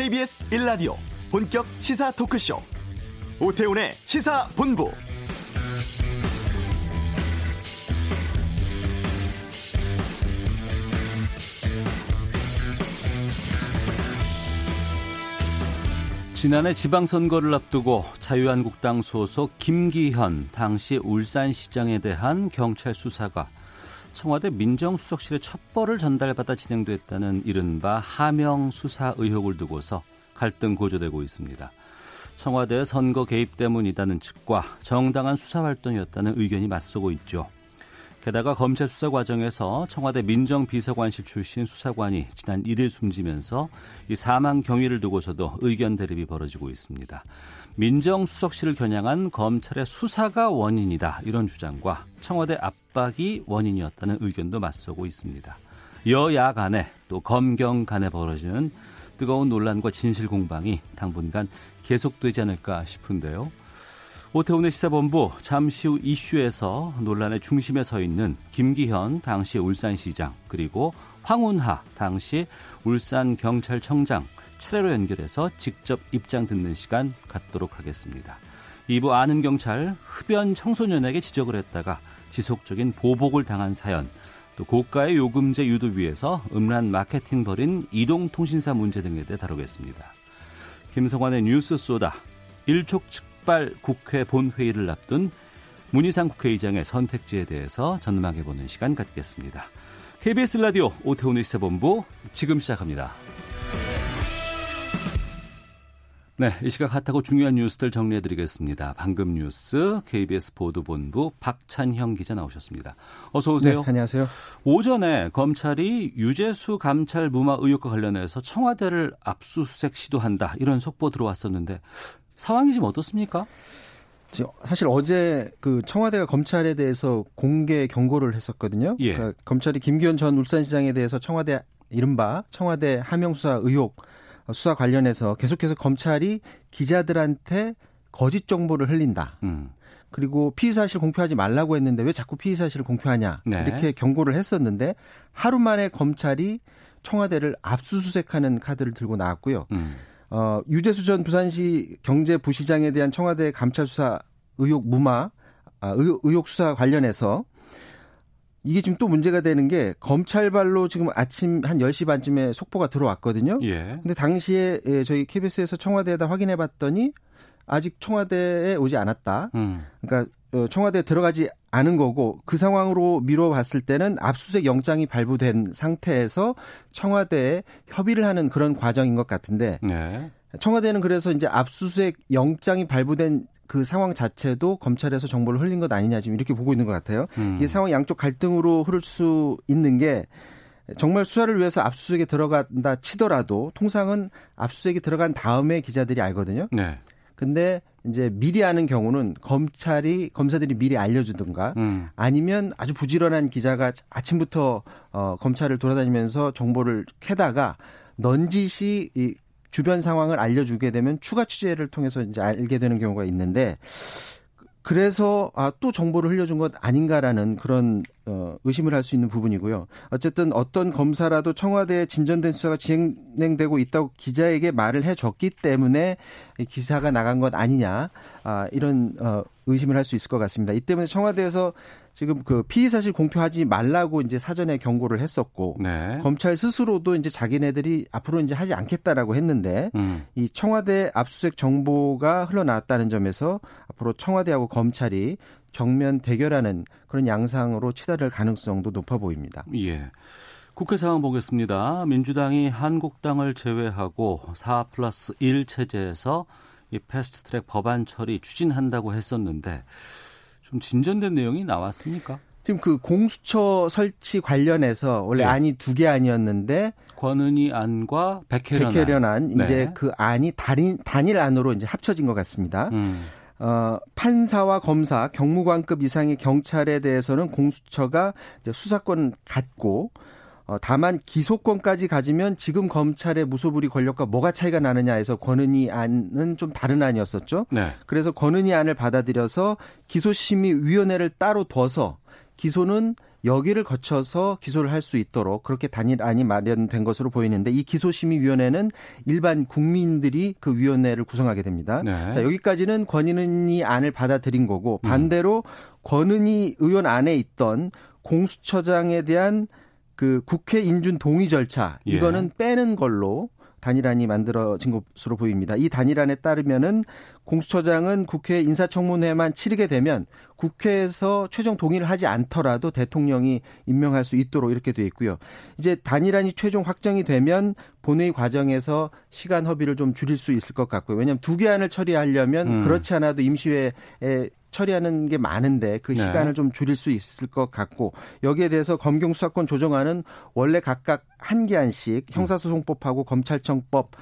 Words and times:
KBS 0.00 0.48
1라디오 0.48 0.96
본격 1.30 1.66
시사 1.80 2.10
토크쇼. 2.12 2.58
오태훈의 3.38 3.92
시사본부. 3.92 4.90
지난해 16.32 16.72
지방선거를 16.72 17.52
앞두고 17.52 18.06
자유한국당 18.20 19.02
소속 19.02 19.50
김기현 19.58 20.48
당시 20.50 20.96
울산시장에 20.96 21.98
대한 21.98 22.48
경찰 22.48 22.94
수사가 22.94 23.48
청와대 24.12 24.50
민정수석실에 24.50 25.38
첩보를 25.38 25.98
전달받아 25.98 26.54
진행됐다는 26.54 27.42
이른바 27.44 27.98
하명 27.98 28.70
수사 28.70 29.14
의혹을 29.16 29.56
두고서 29.56 30.02
갈등 30.34 30.74
고조되고 30.74 31.22
있습니다. 31.22 31.70
청와대 32.36 32.84
선거 32.84 33.24
개입 33.24 33.56
때문이다는 33.56 34.20
측과 34.20 34.64
정당한 34.80 35.36
수사 35.36 35.62
활동이었다는 35.62 36.34
의견이 36.36 36.68
맞서고 36.68 37.10
있죠. 37.12 37.46
게다가 38.22 38.54
검찰 38.54 38.86
수사 38.86 39.08
과정에서 39.08 39.86
청와대 39.88 40.20
민정비서관실 40.22 41.24
출신 41.24 41.64
수사관이 41.64 42.26
지난 42.34 42.62
1일 42.62 42.90
숨지면서 42.90 43.68
이 44.08 44.16
사망 44.16 44.62
경위를 44.62 45.00
두고서도 45.00 45.58
의견 45.60 45.96
대립이 45.96 46.26
벌어지고 46.26 46.68
있습니다. 46.68 47.24
민정수석실을 47.80 48.74
겨냥한 48.74 49.30
검찰의 49.30 49.86
수사가 49.86 50.50
원인이다 50.50 51.22
이런 51.24 51.46
주장과 51.46 52.04
청와대 52.20 52.58
압박이 52.60 53.44
원인이었다는 53.46 54.18
의견도 54.20 54.60
맞서고 54.60 55.06
있습니다. 55.06 55.56
여야 56.08 56.52
간에 56.52 56.90
또 57.08 57.20
검경 57.20 57.86
간에 57.86 58.10
벌어지는 58.10 58.70
뜨거운 59.16 59.48
논란과 59.48 59.92
진실 59.92 60.26
공방이 60.28 60.80
당분간 60.94 61.48
계속되지 61.82 62.42
않을까 62.42 62.84
싶은데요. 62.84 63.50
오태훈의 64.32 64.70
시사본부 64.70 65.32
잠시 65.42 65.88
후 65.88 65.98
이슈에서 66.00 66.94
논란의 67.00 67.40
중심에 67.40 67.82
서 67.82 68.00
있는 68.00 68.36
김기현 68.52 69.22
당시 69.22 69.58
울산시장 69.58 70.32
그리고 70.46 70.94
황운하 71.24 71.82
당시 71.96 72.46
울산경찰청장 72.84 74.24
차례로 74.58 74.92
연결해서 74.92 75.50
직접 75.58 75.98
입장 76.12 76.46
듣는 76.46 76.74
시간 76.74 77.12
갖도록 77.26 77.76
하겠습니다. 77.80 78.36
2부 78.88 79.10
아는 79.10 79.42
경찰 79.42 79.96
흡연 80.04 80.54
청소년에게 80.54 81.20
지적을 81.20 81.56
했다가 81.56 81.98
지속적인 82.30 82.92
보복을 82.92 83.42
당한 83.42 83.74
사연 83.74 84.08
또 84.54 84.64
고가의 84.64 85.16
요금제 85.16 85.66
유도 85.66 85.88
위해서 85.88 86.40
음란 86.54 86.92
마케팅 86.92 87.42
벌인 87.42 87.88
이동통신사 87.90 88.74
문제 88.74 89.02
등에 89.02 89.24
대해 89.24 89.36
다루겠습니다. 89.36 90.04
김성환의 90.94 91.42
뉴스 91.42 91.76
쏘다 91.76 92.14
일촉 92.66 93.02
특발 93.40 93.74
국회 93.80 94.24
본회의를 94.24 94.88
앞둔 94.90 95.30
문희상 95.90 96.28
국회의장의 96.28 96.84
선택지에 96.84 97.44
대해서 97.44 97.98
전망해보는 98.00 98.68
시간 98.68 98.94
갖겠습니다. 98.94 99.64
KBS 100.20 100.58
라디오 100.58 100.90
오태훈의 101.04 101.42
시사본부 101.42 102.04
지금 102.32 102.60
시작합니다. 102.60 103.12
네, 106.36 106.54
이 106.62 106.70
시각 106.70 106.94
핫하고 106.94 107.20
중요한 107.20 107.56
뉴스들 107.56 107.90
정리해드리겠습니다. 107.90 108.94
방금 108.96 109.34
뉴스 109.34 110.00
KBS 110.06 110.54
보도본부 110.54 111.32
박찬형 111.38 112.14
기자 112.14 112.34
나오셨습니다. 112.34 112.94
어서 113.32 113.52
오세요. 113.52 113.80
네, 113.80 113.84
안녕하세요. 113.88 114.26
오전에 114.64 115.28
검찰이 115.30 116.14
유재수 116.16 116.78
감찰 116.78 117.28
무마 117.28 117.58
의혹과 117.60 117.90
관련해서 117.90 118.40
청와대를 118.40 119.14
압수수색 119.22 119.96
시도한다 119.96 120.54
이런 120.58 120.80
속보 120.80 121.10
들어왔었는데 121.10 121.80
상황이 122.40 122.72
지금 122.72 122.88
어떻습니까? 122.88 123.46
사실 124.64 124.86
어제 124.88 125.50
그 125.60 125.82
청와대가 125.84 126.24
검찰에 126.24 126.72
대해서 126.72 127.24
공개 127.34 127.86
경고를 127.86 128.34
했었거든요. 128.34 128.96
예. 129.00 129.12
그러니까 129.12 129.38
검찰이 129.44 129.78
김기현 129.78 130.16
전 130.16 130.38
울산시장에 130.38 130.92
대해서 130.94 131.18
청와대 131.18 131.60
이른바 131.90 132.44
청와대 132.50 133.02
하명 133.04 133.34
수사 133.34 133.60
의혹 133.62 133.96
수사 134.52 134.74
관련해서 134.74 135.34
계속해서 135.34 135.74
검찰이 135.74 136.40
기자들한테 136.70 137.74
거짓 138.10 138.48
정보를 138.48 138.88
흘린다. 138.88 139.36
음. 139.42 139.70
그리고 140.10 140.52
피의 140.52 140.72
사실 140.72 140.98
공표하지 140.98 141.34
말라고 141.34 141.76
했는데 141.76 142.02
왜 142.02 142.12
자꾸 142.12 142.36
피의 142.36 142.54
사실을 142.54 142.84
공표하냐 142.84 143.42
네. 143.44 143.64
이렇게 143.66 143.92
경고를 143.92 144.34
했었는데 144.34 144.94
하루 145.32 145.58
만에 145.58 145.88
검찰이 145.88 146.60
청와대를 147.02 147.56
압수수색하는 147.60 148.60
카드를 148.60 148.94
들고 148.94 149.16
나왔고요. 149.16 149.66
음. 149.72 149.96
어, 150.30 150.62
유재수 150.68 151.04
전 151.04 151.24
부산시 151.24 151.98
경제부시장에 152.02 152.92
대한 152.92 153.10
청와대 153.10 153.50
감찰 153.50 153.86
수사 153.86 154.18
의혹 154.58 154.88
무마 154.88 155.30
아, 155.80 155.88
의혹, 155.96 156.20
의혹 156.24 156.48
수사 156.48 156.74
관련해서 156.74 157.44
이게 158.62 158.82
지금 158.82 158.98
또 158.98 159.08
문제가 159.08 159.40
되는 159.40 159.68
게 159.68 159.94
검찰발로 160.00 160.88
지금 160.88 161.08
아침 161.14 161.62
한 161.64 161.78
10시 161.78 162.06
반쯤에 162.06 162.52
속보가 162.52 162.88
들어왔거든요. 162.88 163.58
예. 163.62 163.98
근데 164.02 164.12
당시에 164.12 164.80
예, 164.86 165.02
저희 165.02 165.24
KBS에서 165.24 165.76
청와대에다 165.76 166.28
확인해 166.28 166.56
봤더니 166.56 167.12
아직 167.66 167.96
청와대에 168.00 168.76
오지 168.76 168.96
않았다. 168.96 169.50
음. 169.54 169.86
그러니까 170.02 170.30
어, 170.30 170.39
청와대에 170.70 171.02
들어가지 171.02 171.48
않은 171.70 171.96
거고 171.96 172.40
그 172.44 172.56
상황으로 172.56 173.20
미뤄봤을 173.20 173.80
때는 173.80 174.16
압수수색 174.20 174.64
영장이 174.64 175.06
발부된 175.06 175.72
상태에서 175.72 176.54
청와대에 176.92 177.62
협의를 177.86 178.24
하는 178.24 178.48
그런 178.48 178.74
과정인 178.74 179.14
것 179.14 179.26
같은데 179.26 179.78
네. 179.82 180.30
청와대는 180.58 181.00
그래서 181.00 181.30
이제 181.30 181.46
압수수색 181.46 182.16
영장이 182.32 182.88
발부된 182.88 183.46
그 183.68 183.84
상황 183.84 184.14
자체도 184.14 184.78
검찰에서 184.78 185.28
정보를 185.28 185.60
흘린 185.60 185.78
것 185.78 185.92
아니냐 185.92 186.20
지금 186.20 186.34
이렇게 186.34 186.54
보고 186.54 186.72
있는 186.72 186.86
것 186.86 186.92
같아요. 186.92 187.26
음. 187.38 187.60
이 187.62 187.68
상황 187.68 187.92
양쪽 187.92 188.16
갈등으로 188.16 188.82
흐를 188.82 189.00
수 189.00 189.56
있는 189.68 189.98
게 189.98 190.26
정말 190.96 191.24
수사를 191.24 191.56
위해서 191.56 191.80
압수수색에 191.80 192.24
들어간다 192.24 192.96
치더라도 192.96 193.70
통상은 193.74 194.30
압수수색에 194.56 194.98
들어간 194.98 195.32
다음에 195.34 195.80
기자들이 195.80 196.20
알거든요. 196.20 196.66
네. 196.72 196.98
근데 197.36 197.80
이제 198.06 198.30
미리 198.32 198.64
아는 198.64 198.86
경우는 198.86 199.34
검찰이 199.40 200.30
검사들이 200.32 200.74
미리 200.74 200.96
알려주든가 200.96 201.74
음. 201.76 202.08
아니면 202.16 202.72
아주 202.78 202.94
부지런한 202.94 203.50
기자가 203.50 203.92
아침부터 204.08 204.82
어, 205.12 205.36
검찰을 205.40 205.78
돌아다니면서 205.78 206.52
정보를 206.52 207.04
캐다가 207.20 207.76
넌지시 208.16 209.10
이 209.14 209.34
주변 209.70 210.00
상황을 210.00 210.40
알려주게 210.40 210.90
되면 210.90 211.18
추가 211.20 211.44
취재를 211.44 211.88
통해서 211.88 212.22
이제 212.22 212.40
알게 212.40 212.78
되는 212.78 212.98
경우가 212.98 213.24
있는데 213.24 213.78
그래서 214.82 215.50
아, 215.54 215.70
또 215.80 215.92
정보를 215.92 216.30
흘려준 216.30 216.58
것 216.58 216.72
아닌가라는 216.80 217.56
그런 217.56 218.02
어, 218.26 218.56
의심을 218.64 218.94
할 218.94 219.02
수 219.02 219.14
있는 219.14 219.28
부분이고요. 219.28 219.86
어쨌든 220.10 220.52
어떤 220.52 220.92
검사라도 220.92 221.52
청와대에 221.52 222.06
진전된 222.06 222.52
수사가 222.52 222.76
진행되고 222.76 223.78
있다고 223.78 224.12
기자에게 224.16 224.70
말을 224.70 225.04
해줬기 225.04 225.50
때문에 225.50 226.16
기사가 226.68 227.10
나간 227.10 227.40
것 227.40 227.54
아니냐 227.54 228.10
아, 228.44 228.68
이런 228.72 229.14
어, 229.20 229.42
의심을 229.66 229.96
할 229.96 230.04
수 230.04 230.16
있을 230.16 230.28
것 230.28 230.38
같습니다. 230.38 230.72
이 230.72 230.80
때문에 230.80 231.06
청와대에서 231.06 231.72
지금 232.12 232.42
그 232.42 232.62
피의 232.64 232.90
사실 232.90 233.12
공표하지 233.12 233.64
말라고 233.64 234.20
이제 234.20 234.38
사전에 234.38 234.78
경고를 234.78 235.20
했었고 235.20 235.76
네. 235.80 236.18
검찰 236.22 236.56
스스로도 236.56 237.14
이제 237.14 237.30
자기네들이 237.30 238.06
앞으로 238.10 238.40
이제 238.40 238.54
하지 238.54 238.74
않겠다라고 238.74 239.36
했는데 239.36 239.90
음. 239.94 240.24
이 240.34 240.48
청와대 240.48 241.10
압수수색 241.14 241.56
정보가 241.56 242.46
흘러나왔다는 242.46 243.10
점에서 243.10 243.60
앞으로 244.00 244.12
청와대하고 244.14 244.66
검찰이 244.66 245.36
정면 245.72 246.20
대결하는 246.20 246.84
그런 247.06 247.26
양상으로 247.26 247.92
치달을 247.92 248.30
가능성도 248.30 248.90
높아 248.90 249.18
보입니다. 249.18 249.64
예. 249.76 250.10
국회 250.74 250.96
상황 250.96 251.20
보겠습니다. 251.20 252.06
민주당이 252.06 252.68
한국당을 252.68 253.54
제외하고 253.54 254.40
4 254.54 254.84
플러스 254.84 255.34
1 255.38 255.66
체제에서 255.66 256.46
이 256.90 256.98
패스트 256.98 257.42
트랙 257.42 257.66
법안 257.66 258.06
처리 258.06 258.40
추진한다고 258.40 259.14
했었는데 259.14 259.84
좀 260.62 260.80
진전된 260.80 261.34
내용이 261.34 261.64
나왔습니까? 261.64 262.38
지금 262.62 262.80
그 262.80 262.98
공수처 262.98 263.88
설치 263.88 264.40
관련해서 264.40 265.22
원래 265.22 265.44
네. 265.44 265.50
안이 265.50 265.72
두개 265.74 266.06
아니었는데 266.06 266.92
권은희 267.16 267.72
안과 267.72 268.42
백혜련, 268.48 268.92
백혜련 268.92 269.24
안, 269.24 269.34
안 269.34 269.50
이제 269.50 269.86
네. 269.86 269.90
그 269.94 270.10
안이 270.16 270.52
단일 270.56 270.98
단일 271.04 271.38
안으로 271.38 271.72
이제 271.72 271.86
합쳐진 271.86 272.26
것 272.26 272.34
같습니다. 272.34 272.88
음. 272.92 273.24
어, 273.60 273.98
판사와 274.14 274.80
검사, 274.80 275.28
경무관급 275.28 276.02
이상의 276.02 276.36
경찰에 276.36 277.00
대해서는 277.00 277.50
공수처가 277.50 278.32
이제 278.62 278.72
수사권 278.72 279.34
갖고 279.44 280.10
어, 280.66 280.78
다만 280.80 281.18
기소권까지 281.26 282.08
가지면 282.08 282.56
지금 282.56 282.88
검찰의 282.88 283.44
무소불위 283.44 283.88
권력과 283.88 284.26
뭐가 284.26 284.52
차이가 284.52 284.80
나느냐 284.80 285.14
해서 285.14 285.36
권은희 285.36 285.90
안은 285.90 286.56
좀 286.56 286.72
다른 286.72 287.02
안이었었죠. 287.02 287.66
네. 287.70 287.90
그래서 288.06 288.30
권은희 288.30 288.72
안을 288.72 288.94
받아들여서 288.94 289.76
기소심의위원회를 290.08 291.30
따로 291.38 291.64
둬서 291.64 292.18
기소는 292.56 293.14
여기를 293.44 293.84
거쳐서 293.84 294.58
기소를 294.60 294.90
할 294.92 295.00
수 295.00 295.16
있도록 295.16 295.62
그렇게 295.62 295.88
단일안이 295.88 296.44
마련된 296.44 297.04
것으로 297.04 297.30
보이는데 297.30 297.70
이 297.70 297.82
기소심의위원회는 297.82 298.90
일반 299.24 299.64
국민들이 299.64 300.54
그 300.60 300.76
위원회를 300.76 301.24
구성하게 301.24 301.62
됩니다. 301.62 302.02
네. 302.04 302.10
자, 302.32 302.42
여기까지는 302.42 303.06
권은희 303.06 303.82
안을 303.82 304.10
받아들인 304.10 304.66
거고 304.66 305.00
음. 305.02 305.08
반대로 305.08 305.62
음. 305.64 305.70
권은희 306.02 306.76
의원 306.80 307.06
안에 307.06 307.34
있던 307.36 307.90
공수처장에 308.22 309.22
대한 309.22 309.66
그 310.16 310.42
국회 310.44 310.80
인준 310.80 311.18
동의 311.18 311.48
절차 311.48 311.98
예. 312.06 312.12
이거는 312.12 312.50
예. 312.52 312.56
빼는 312.58 312.96
걸로 312.96 313.48
단일안이 313.80 314.26
만들어진 314.26 314.92
것으로 314.92 315.36
보입니다. 315.36 315.74
이 315.76 315.88
단일안에 315.88 316.34
따르면은 316.36 317.02
공수처장은 317.44 318.26
국회 318.26 318.60
인사청문회만 318.60 319.54
치르게 319.54 319.86
되면 319.86 320.26
국회에서 320.60 321.48
최종 321.50 321.76
동의를 321.78 322.08
하지 322.08 322.26
않더라도 322.26 322.90
대통령이 322.90 323.62
임명할 323.86 324.24
수 324.24 324.36
있도록 324.36 324.70
이렇게 324.70 324.92
돼 324.92 325.04
있고요. 325.06 325.38
이제 325.78 325.94
단일안이 325.94 326.52
최종 326.52 326.82
확정이 326.82 327.24
되면 327.24 327.74
본회의 328.02 328.32
과정에서 328.32 329.10
시간 329.30 329.66
허비를 329.66 329.96
좀 329.96 330.12
줄일 330.12 330.36
수 330.38 330.52
있을 330.52 330.74
것 330.74 330.88
같고요. 330.88 331.16
왜냐하면 331.16 331.40
두 331.40 331.56
개 331.56 331.68
안을 331.68 331.90
처리하려면 331.90 332.72
음. 332.72 332.84
그렇지 332.84 333.12
않아도 333.14 333.42
임시회에 333.42 333.92
처리하는 334.70 335.26
게 335.26 335.36
많은데 335.36 335.98
그 335.98 336.12
네. 336.12 336.22
시간을 336.22 336.54
좀 336.54 336.70
줄일 336.72 336.96
수 336.96 337.10
있을 337.10 337.48
것 337.48 337.70
같고 337.70 338.12
여기에 338.42 338.68
대해서 338.68 338.96
검경 338.96 339.32
수사권 339.32 339.66
조정안은 339.66 340.22
원래 340.54 340.80
각각 340.80 341.24
한 341.38 341.66
개안씩 341.66 342.26
형사소송법하고 342.30 343.24
검찰청법 343.24 344.12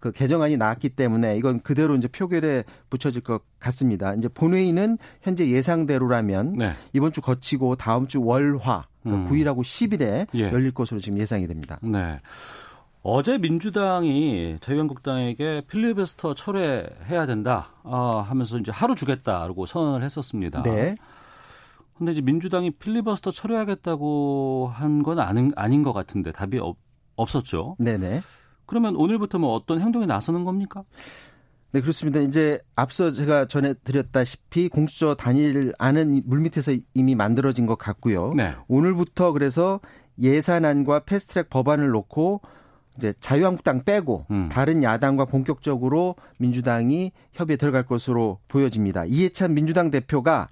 그 0.00 0.12
개정안이 0.12 0.56
나왔기 0.56 0.90
때문에 0.90 1.36
이건 1.36 1.60
그대로 1.60 1.94
이제 1.96 2.08
표결에 2.08 2.64
붙여질 2.90 3.22
것 3.22 3.42
같습니다. 3.58 4.14
이제 4.14 4.28
본회의는 4.28 4.98
현재 5.22 5.48
예상대로라면 5.48 6.54
네. 6.58 6.72
이번 6.92 7.12
주 7.12 7.20
거치고 7.20 7.76
다음 7.76 8.06
주 8.06 8.22
월화 8.22 8.86
그 9.02 9.08
음. 9.10 9.26
9일하고 9.28 9.60
10일에 9.60 10.26
예. 10.34 10.52
열릴 10.52 10.72
것으로 10.72 11.00
지금 11.00 11.18
예상이 11.18 11.46
됩니다. 11.46 11.78
네. 11.82 12.20
어제 13.02 13.36
민주당이 13.36 14.56
자유한국당에게 14.60 15.62
필리버스터 15.68 16.34
철회해야 16.34 17.26
된다 17.26 17.68
어, 17.82 18.24
하면서 18.26 18.58
이제 18.58 18.72
하루 18.72 18.94
주겠다라고 18.94 19.66
선언을 19.66 20.02
했었습니다. 20.02 20.62
네. 20.62 20.96
근데 21.98 22.12
이제 22.12 22.20
민주당이 22.22 22.70
필리버스터 22.72 23.30
철회하겠다고 23.30 24.70
한 24.72 25.02
건 25.02 25.18
아닌, 25.20 25.52
아닌 25.54 25.82
것 25.82 25.92
같은데 25.92 26.32
답이 26.32 26.58
없, 26.58 26.76
없었죠. 27.16 27.76
네네. 27.78 28.22
그러면 28.66 28.96
오늘부터 28.96 29.38
뭐 29.38 29.54
어떤 29.54 29.80
행동에 29.80 30.06
나서는 30.06 30.44
겁니까? 30.44 30.84
네, 31.72 31.80
그렇습니다. 31.80 32.20
이제 32.20 32.60
앞서 32.76 33.12
제가 33.12 33.46
전해드렸다시피 33.46 34.68
공수처 34.68 35.14
단일 35.16 35.74
안은 35.78 36.22
물밑에서 36.24 36.72
이미 36.94 37.16
만들어진 37.16 37.66
것 37.66 37.76
같고요. 37.76 38.32
네. 38.34 38.54
오늘부터 38.68 39.32
그래서 39.32 39.80
예산안과 40.20 41.00
패스트트랙 41.00 41.50
법안을 41.50 41.88
놓고 41.88 42.42
이제 42.96 43.12
자유한국당 43.20 43.82
빼고 43.82 44.26
음. 44.30 44.48
다른 44.52 44.84
야당과 44.84 45.24
본격적으로 45.24 46.14
민주당이 46.38 47.10
협의에 47.32 47.56
들어갈 47.56 47.82
것으로 47.84 48.38
보여집니다. 48.46 49.04
이해찬 49.04 49.54
민주당 49.54 49.90
대표가 49.90 50.48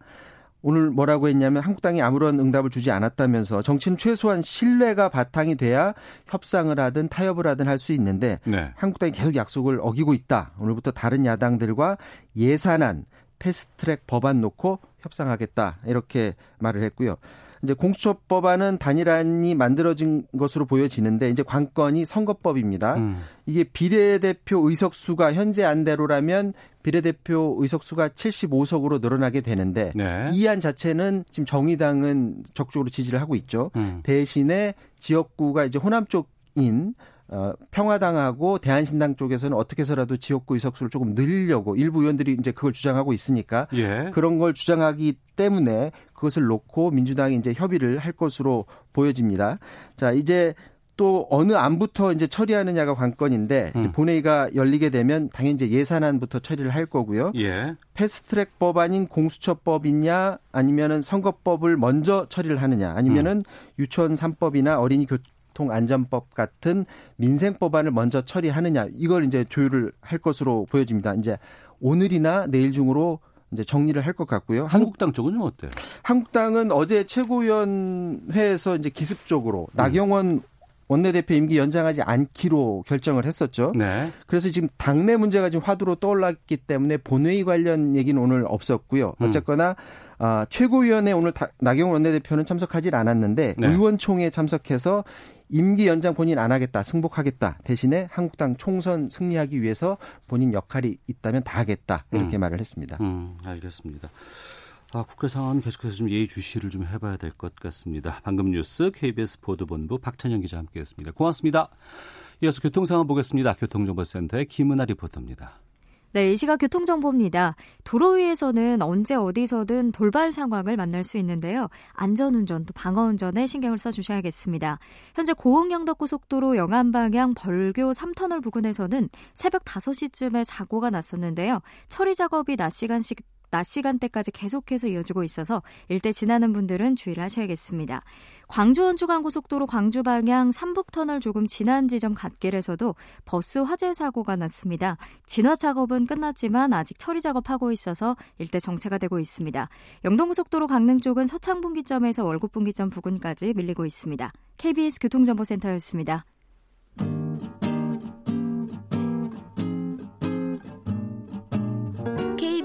오늘 0.62 0.90
뭐라고 0.90 1.28
했냐면 1.28 1.62
한국당이 1.62 2.00
아무런 2.00 2.38
응답을 2.38 2.70
주지 2.70 2.90
않았다면서 2.90 3.62
정치는 3.62 3.98
최소한 3.98 4.42
신뢰가 4.42 5.08
바탕이 5.08 5.56
돼야 5.56 5.92
협상을 6.28 6.78
하든 6.78 7.08
타협을 7.08 7.46
하든 7.48 7.68
할 7.68 7.82
수 7.82 7.92
있는데 7.94 8.38
네. 8.44 8.70
한국당이 8.76 9.10
계속 9.10 9.34
약속을 9.34 9.80
어기고 9.82 10.14
있다. 10.14 10.52
오늘부터 10.60 10.92
다른 10.92 11.26
야당들과 11.26 11.98
예산안, 12.36 13.06
패스트트랙 13.40 14.06
법안 14.06 14.40
놓고 14.40 14.78
협상하겠다. 15.00 15.78
이렇게 15.86 16.36
말을 16.60 16.82
했고요. 16.84 17.16
이제 17.62 17.74
공수처법안은 17.74 18.78
단일안이 18.78 19.54
만들어진 19.54 20.26
것으로 20.36 20.66
보여지는데 20.66 21.30
이제 21.30 21.42
관건이 21.44 22.04
선거법입니다. 22.04 22.94
음. 22.96 23.22
이게 23.46 23.62
비례대표 23.64 24.68
의석수가 24.68 25.34
현재 25.34 25.64
안대로라면 25.64 26.54
비례대표 26.82 27.56
의석수가 27.60 28.08
75석으로 28.08 29.00
늘어나게 29.00 29.40
되는데 29.40 29.92
네. 29.94 30.30
이안 30.32 30.58
자체는 30.58 31.24
지금 31.30 31.44
정의당은 31.44 32.42
적극적으로 32.54 32.90
지지를 32.90 33.20
하고 33.20 33.36
있죠. 33.36 33.70
음. 33.76 34.00
대신에 34.02 34.74
지역구가 34.98 35.64
이제 35.64 35.78
호남 35.78 36.06
쪽인 36.06 36.94
어, 37.32 37.54
평화당하고 37.70 38.58
대한신당 38.58 39.16
쪽에서는 39.16 39.56
어떻게 39.56 39.80
해서라도 39.80 40.18
지역구 40.18 40.54
의석수를 40.54 40.90
조금 40.90 41.14
늘리려고 41.14 41.76
일부 41.76 42.02
의원들이 42.02 42.36
이제 42.38 42.52
그걸 42.52 42.74
주장하고 42.74 43.14
있으니까 43.14 43.68
예. 43.72 44.10
그런 44.12 44.38
걸 44.38 44.52
주장하기 44.52 45.14
때문에 45.34 45.92
그것을 46.12 46.44
놓고 46.44 46.90
민주당이 46.90 47.36
이제 47.36 47.54
협의를 47.56 47.96
할 47.96 48.12
것으로 48.12 48.66
보여집니다. 48.92 49.58
자, 49.96 50.12
이제 50.12 50.54
또 50.98 51.26
어느 51.30 51.54
안부터 51.54 52.12
이제 52.12 52.26
처리하느냐가 52.26 52.94
관건인데 52.94 53.72
음. 53.76 53.92
본회의가 53.92 54.54
열리게 54.54 54.90
되면 54.90 55.30
당연히 55.30 55.54
이제 55.54 55.70
예산안부터 55.70 56.40
처리를 56.40 56.70
할 56.74 56.84
거고요. 56.84 57.32
예. 57.36 57.74
패스트트랙 57.94 58.58
법안인 58.58 59.06
공수처법이냐 59.06 60.36
아니면은 60.52 61.00
선거법을 61.00 61.78
먼저 61.78 62.26
처리를 62.28 62.60
하느냐 62.60 62.92
아니면은 62.94 63.38
음. 63.38 63.42
유치원 63.78 64.12
3법이나 64.12 64.78
어린이 64.78 65.06
교 65.06 65.16
교통안전법 65.56 66.34
같은 66.34 66.84
민생 67.16 67.54
법안을 67.54 67.90
먼저 67.90 68.22
처리하느냐 68.22 68.88
이걸 68.94 69.24
이제 69.24 69.44
조율을 69.48 69.92
할 70.00 70.18
것으로 70.18 70.66
보여집니다. 70.70 71.14
이제 71.14 71.38
오늘이나 71.80 72.46
내일 72.48 72.72
중으로 72.72 73.20
이제 73.52 73.64
정리를 73.64 74.00
할 74.04 74.14
것 74.14 74.26
같고요. 74.26 74.66
한국당 74.66 75.12
쪽은 75.12 75.32
좀 75.32 75.42
어때요? 75.42 75.70
한국당은 76.02 76.72
어제 76.72 77.04
최고위원회에서 77.04 78.76
이제 78.76 78.88
기습적으로 78.88 79.68
음. 79.72 79.76
나경원 79.76 80.42
원내대표 80.88 81.32
임기 81.34 81.56
연장하지 81.56 82.02
않기로 82.02 82.84
결정을 82.86 83.24
했었죠. 83.24 83.72
네. 83.74 84.10
그래서 84.26 84.50
지금 84.50 84.68
당내 84.76 85.16
문제가 85.16 85.48
지금 85.48 85.64
화두로 85.64 85.94
떠올랐기 85.94 86.58
때문에 86.58 86.98
본회의 86.98 87.44
관련 87.44 87.96
얘기는 87.96 88.20
오늘 88.20 88.44
없었고요. 88.46 89.14
음. 89.20 89.26
어쨌거나 89.26 89.74
아, 90.18 90.46
최고위원회 90.50 91.12
오늘 91.12 91.32
다, 91.32 91.48
나경원 91.60 91.94
원내대표는 91.94 92.44
참석하지 92.44 92.90
않았는데 92.92 93.54
네. 93.58 93.66
의원총회에 93.66 94.30
참석해서 94.30 95.04
임기 95.52 95.86
연장 95.86 96.14
본인 96.14 96.38
안 96.38 96.50
하겠다, 96.50 96.82
승복하겠다. 96.82 97.58
대신에 97.62 98.08
한국당 98.10 98.56
총선 98.56 99.08
승리하기 99.08 99.60
위해서 99.62 99.98
본인 100.26 100.54
역할이 100.54 100.96
있다면 101.06 101.44
다 101.44 101.58
하겠다. 101.58 102.06
이렇게 102.10 102.38
음. 102.38 102.40
말을 102.40 102.58
했습니다. 102.58 102.96
음, 103.02 103.36
알겠습니다. 103.44 104.08
아, 104.94 105.04
국회 105.04 105.28
상황은 105.28 105.60
계속해서 105.60 105.94
좀 105.94 106.10
예의주시를 106.10 106.70
좀 106.70 106.84
해봐야 106.86 107.16
될 107.18 107.30
것 107.32 107.54
같습니다. 107.56 108.20
방금 108.24 108.50
뉴스 108.50 108.90
KBS 108.94 109.40
보도본부 109.40 109.98
박찬영 109.98 110.40
기자 110.40 110.56
함께했습니다. 110.58 111.12
고맙습니다. 111.12 111.68
이어서 112.42 112.60
교통 112.60 112.86
상황 112.86 113.06
보겠습니다. 113.06 113.54
교통정보센터의 113.54 114.46
김은아 114.46 114.86
리포터입니다. 114.86 115.58
네, 116.14 116.30
이 116.30 116.36
시각 116.36 116.58
교통정보입니다. 116.58 117.56
도로 117.84 118.12
위에서는 118.12 118.82
언제 118.82 119.14
어디서든 119.14 119.92
돌발 119.92 120.30
상황을 120.30 120.76
만날 120.76 121.04
수 121.04 121.16
있는데요. 121.16 121.68
안전운전 121.94 122.66
또 122.66 122.74
방어운전에 122.74 123.46
신경을 123.46 123.78
써주셔야겠습니다. 123.78 124.78
현재 125.14 125.32
고흥영덕고속도로 125.32 126.58
영안방향 126.58 127.32
벌교 127.32 127.92
3터널 127.92 128.42
부근에서는 128.42 129.08
새벽 129.32 129.64
5시쯤에 129.64 130.44
사고가 130.44 130.90
났었는데요. 130.90 131.60
처리 131.88 132.14
작업이 132.14 132.56
낮 132.56 132.68
시간씩 132.68 133.20
낮 133.52 133.64
시간대까지 133.64 134.30
계속해서 134.30 134.88
이어지고 134.88 135.22
있어서 135.24 135.62
일대 135.88 136.10
지나는 136.10 136.54
분들은 136.54 136.96
주의를 136.96 137.22
하셔야겠습니다. 137.22 138.02
광주 138.48 138.82
원주간 138.82 139.22
고속도로 139.22 139.66
광주 139.66 140.02
방향 140.02 140.52
삼북터널 140.52 141.20
조금 141.20 141.46
지난 141.46 141.86
지점 141.86 142.14
갓길에서도 142.14 142.94
버스 143.26 143.58
화재 143.58 143.92
사고가 143.92 144.36
났습니다. 144.36 144.96
진화 145.26 145.54
작업은 145.54 146.06
끝났지만 146.06 146.72
아직 146.72 146.98
처리 146.98 147.20
작업하고 147.20 147.72
있어서 147.72 148.16
일대 148.38 148.58
정체가 148.58 148.96
되고 148.96 149.20
있습니다. 149.20 149.68
영동고속도로 150.04 150.66
강릉 150.66 150.98
쪽은 150.98 151.26
서창분기점에서 151.26 152.24
월곡분기점 152.24 152.88
부근까지 152.88 153.52
밀리고 153.54 153.84
있습니다. 153.84 154.32
KBS 154.56 154.98
교통정보센터였습니다. 155.00 156.24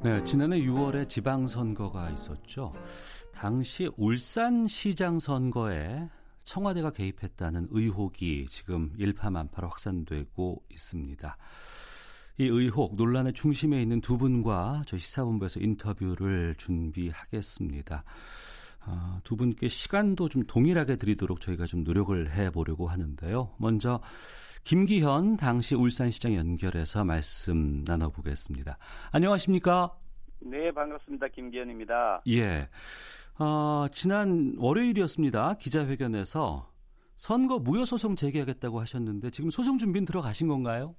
네, 0.00 0.24
지난해 0.24 0.60
6월에 0.60 1.08
지방선거가 1.08 2.10
있었죠. 2.10 2.72
당시 3.34 3.90
울산시장 3.96 5.18
선거에 5.18 6.08
청와대가 6.44 6.90
개입했다는 6.90 7.66
의혹이 7.70 8.46
지금 8.48 8.92
일파만파로 8.96 9.68
확산되고 9.68 10.62
있습니다. 10.70 11.36
이 12.38 12.44
의혹 12.44 12.94
논란의 12.94 13.32
중심에 13.32 13.82
있는 13.82 14.00
두 14.00 14.18
분과 14.18 14.82
저희 14.86 15.00
시사본부에서 15.00 15.58
인터뷰를 15.58 16.54
준비하겠습니다. 16.56 18.04
어, 18.86 19.20
두 19.24 19.36
분께 19.36 19.66
시간도 19.66 20.28
좀 20.28 20.44
동일하게 20.44 20.94
드리도록 20.94 21.40
저희가 21.40 21.66
좀 21.66 21.82
노력을 21.82 22.30
해보려고 22.30 22.86
하는데요. 22.86 23.52
먼저 23.58 24.00
김기현 24.68 25.38
당시 25.38 25.74
울산시장 25.74 26.34
연결해서 26.34 27.02
말씀 27.02 27.82
나눠보겠습니다. 27.86 28.76
안녕하십니까? 29.14 29.96
네, 30.40 30.70
반갑습니다. 30.72 31.28
김기현입니다. 31.28 32.20
예. 32.28 32.68
어, 33.38 33.86
지난 33.90 34.52
월요일이었습니다. 34.58 35.54
기자회견에서 35.54 36.68
선거 37.16 37.58
무효소송 37.58 38.14
제기하겠다고 38.14 38.78
하셨는데 38.78 39.30
지금 39.30 39.48
소송 39.48 39.78
준비는 39.78 40.04
들어가신 40.04 40.48
건가요? 40.48 40.90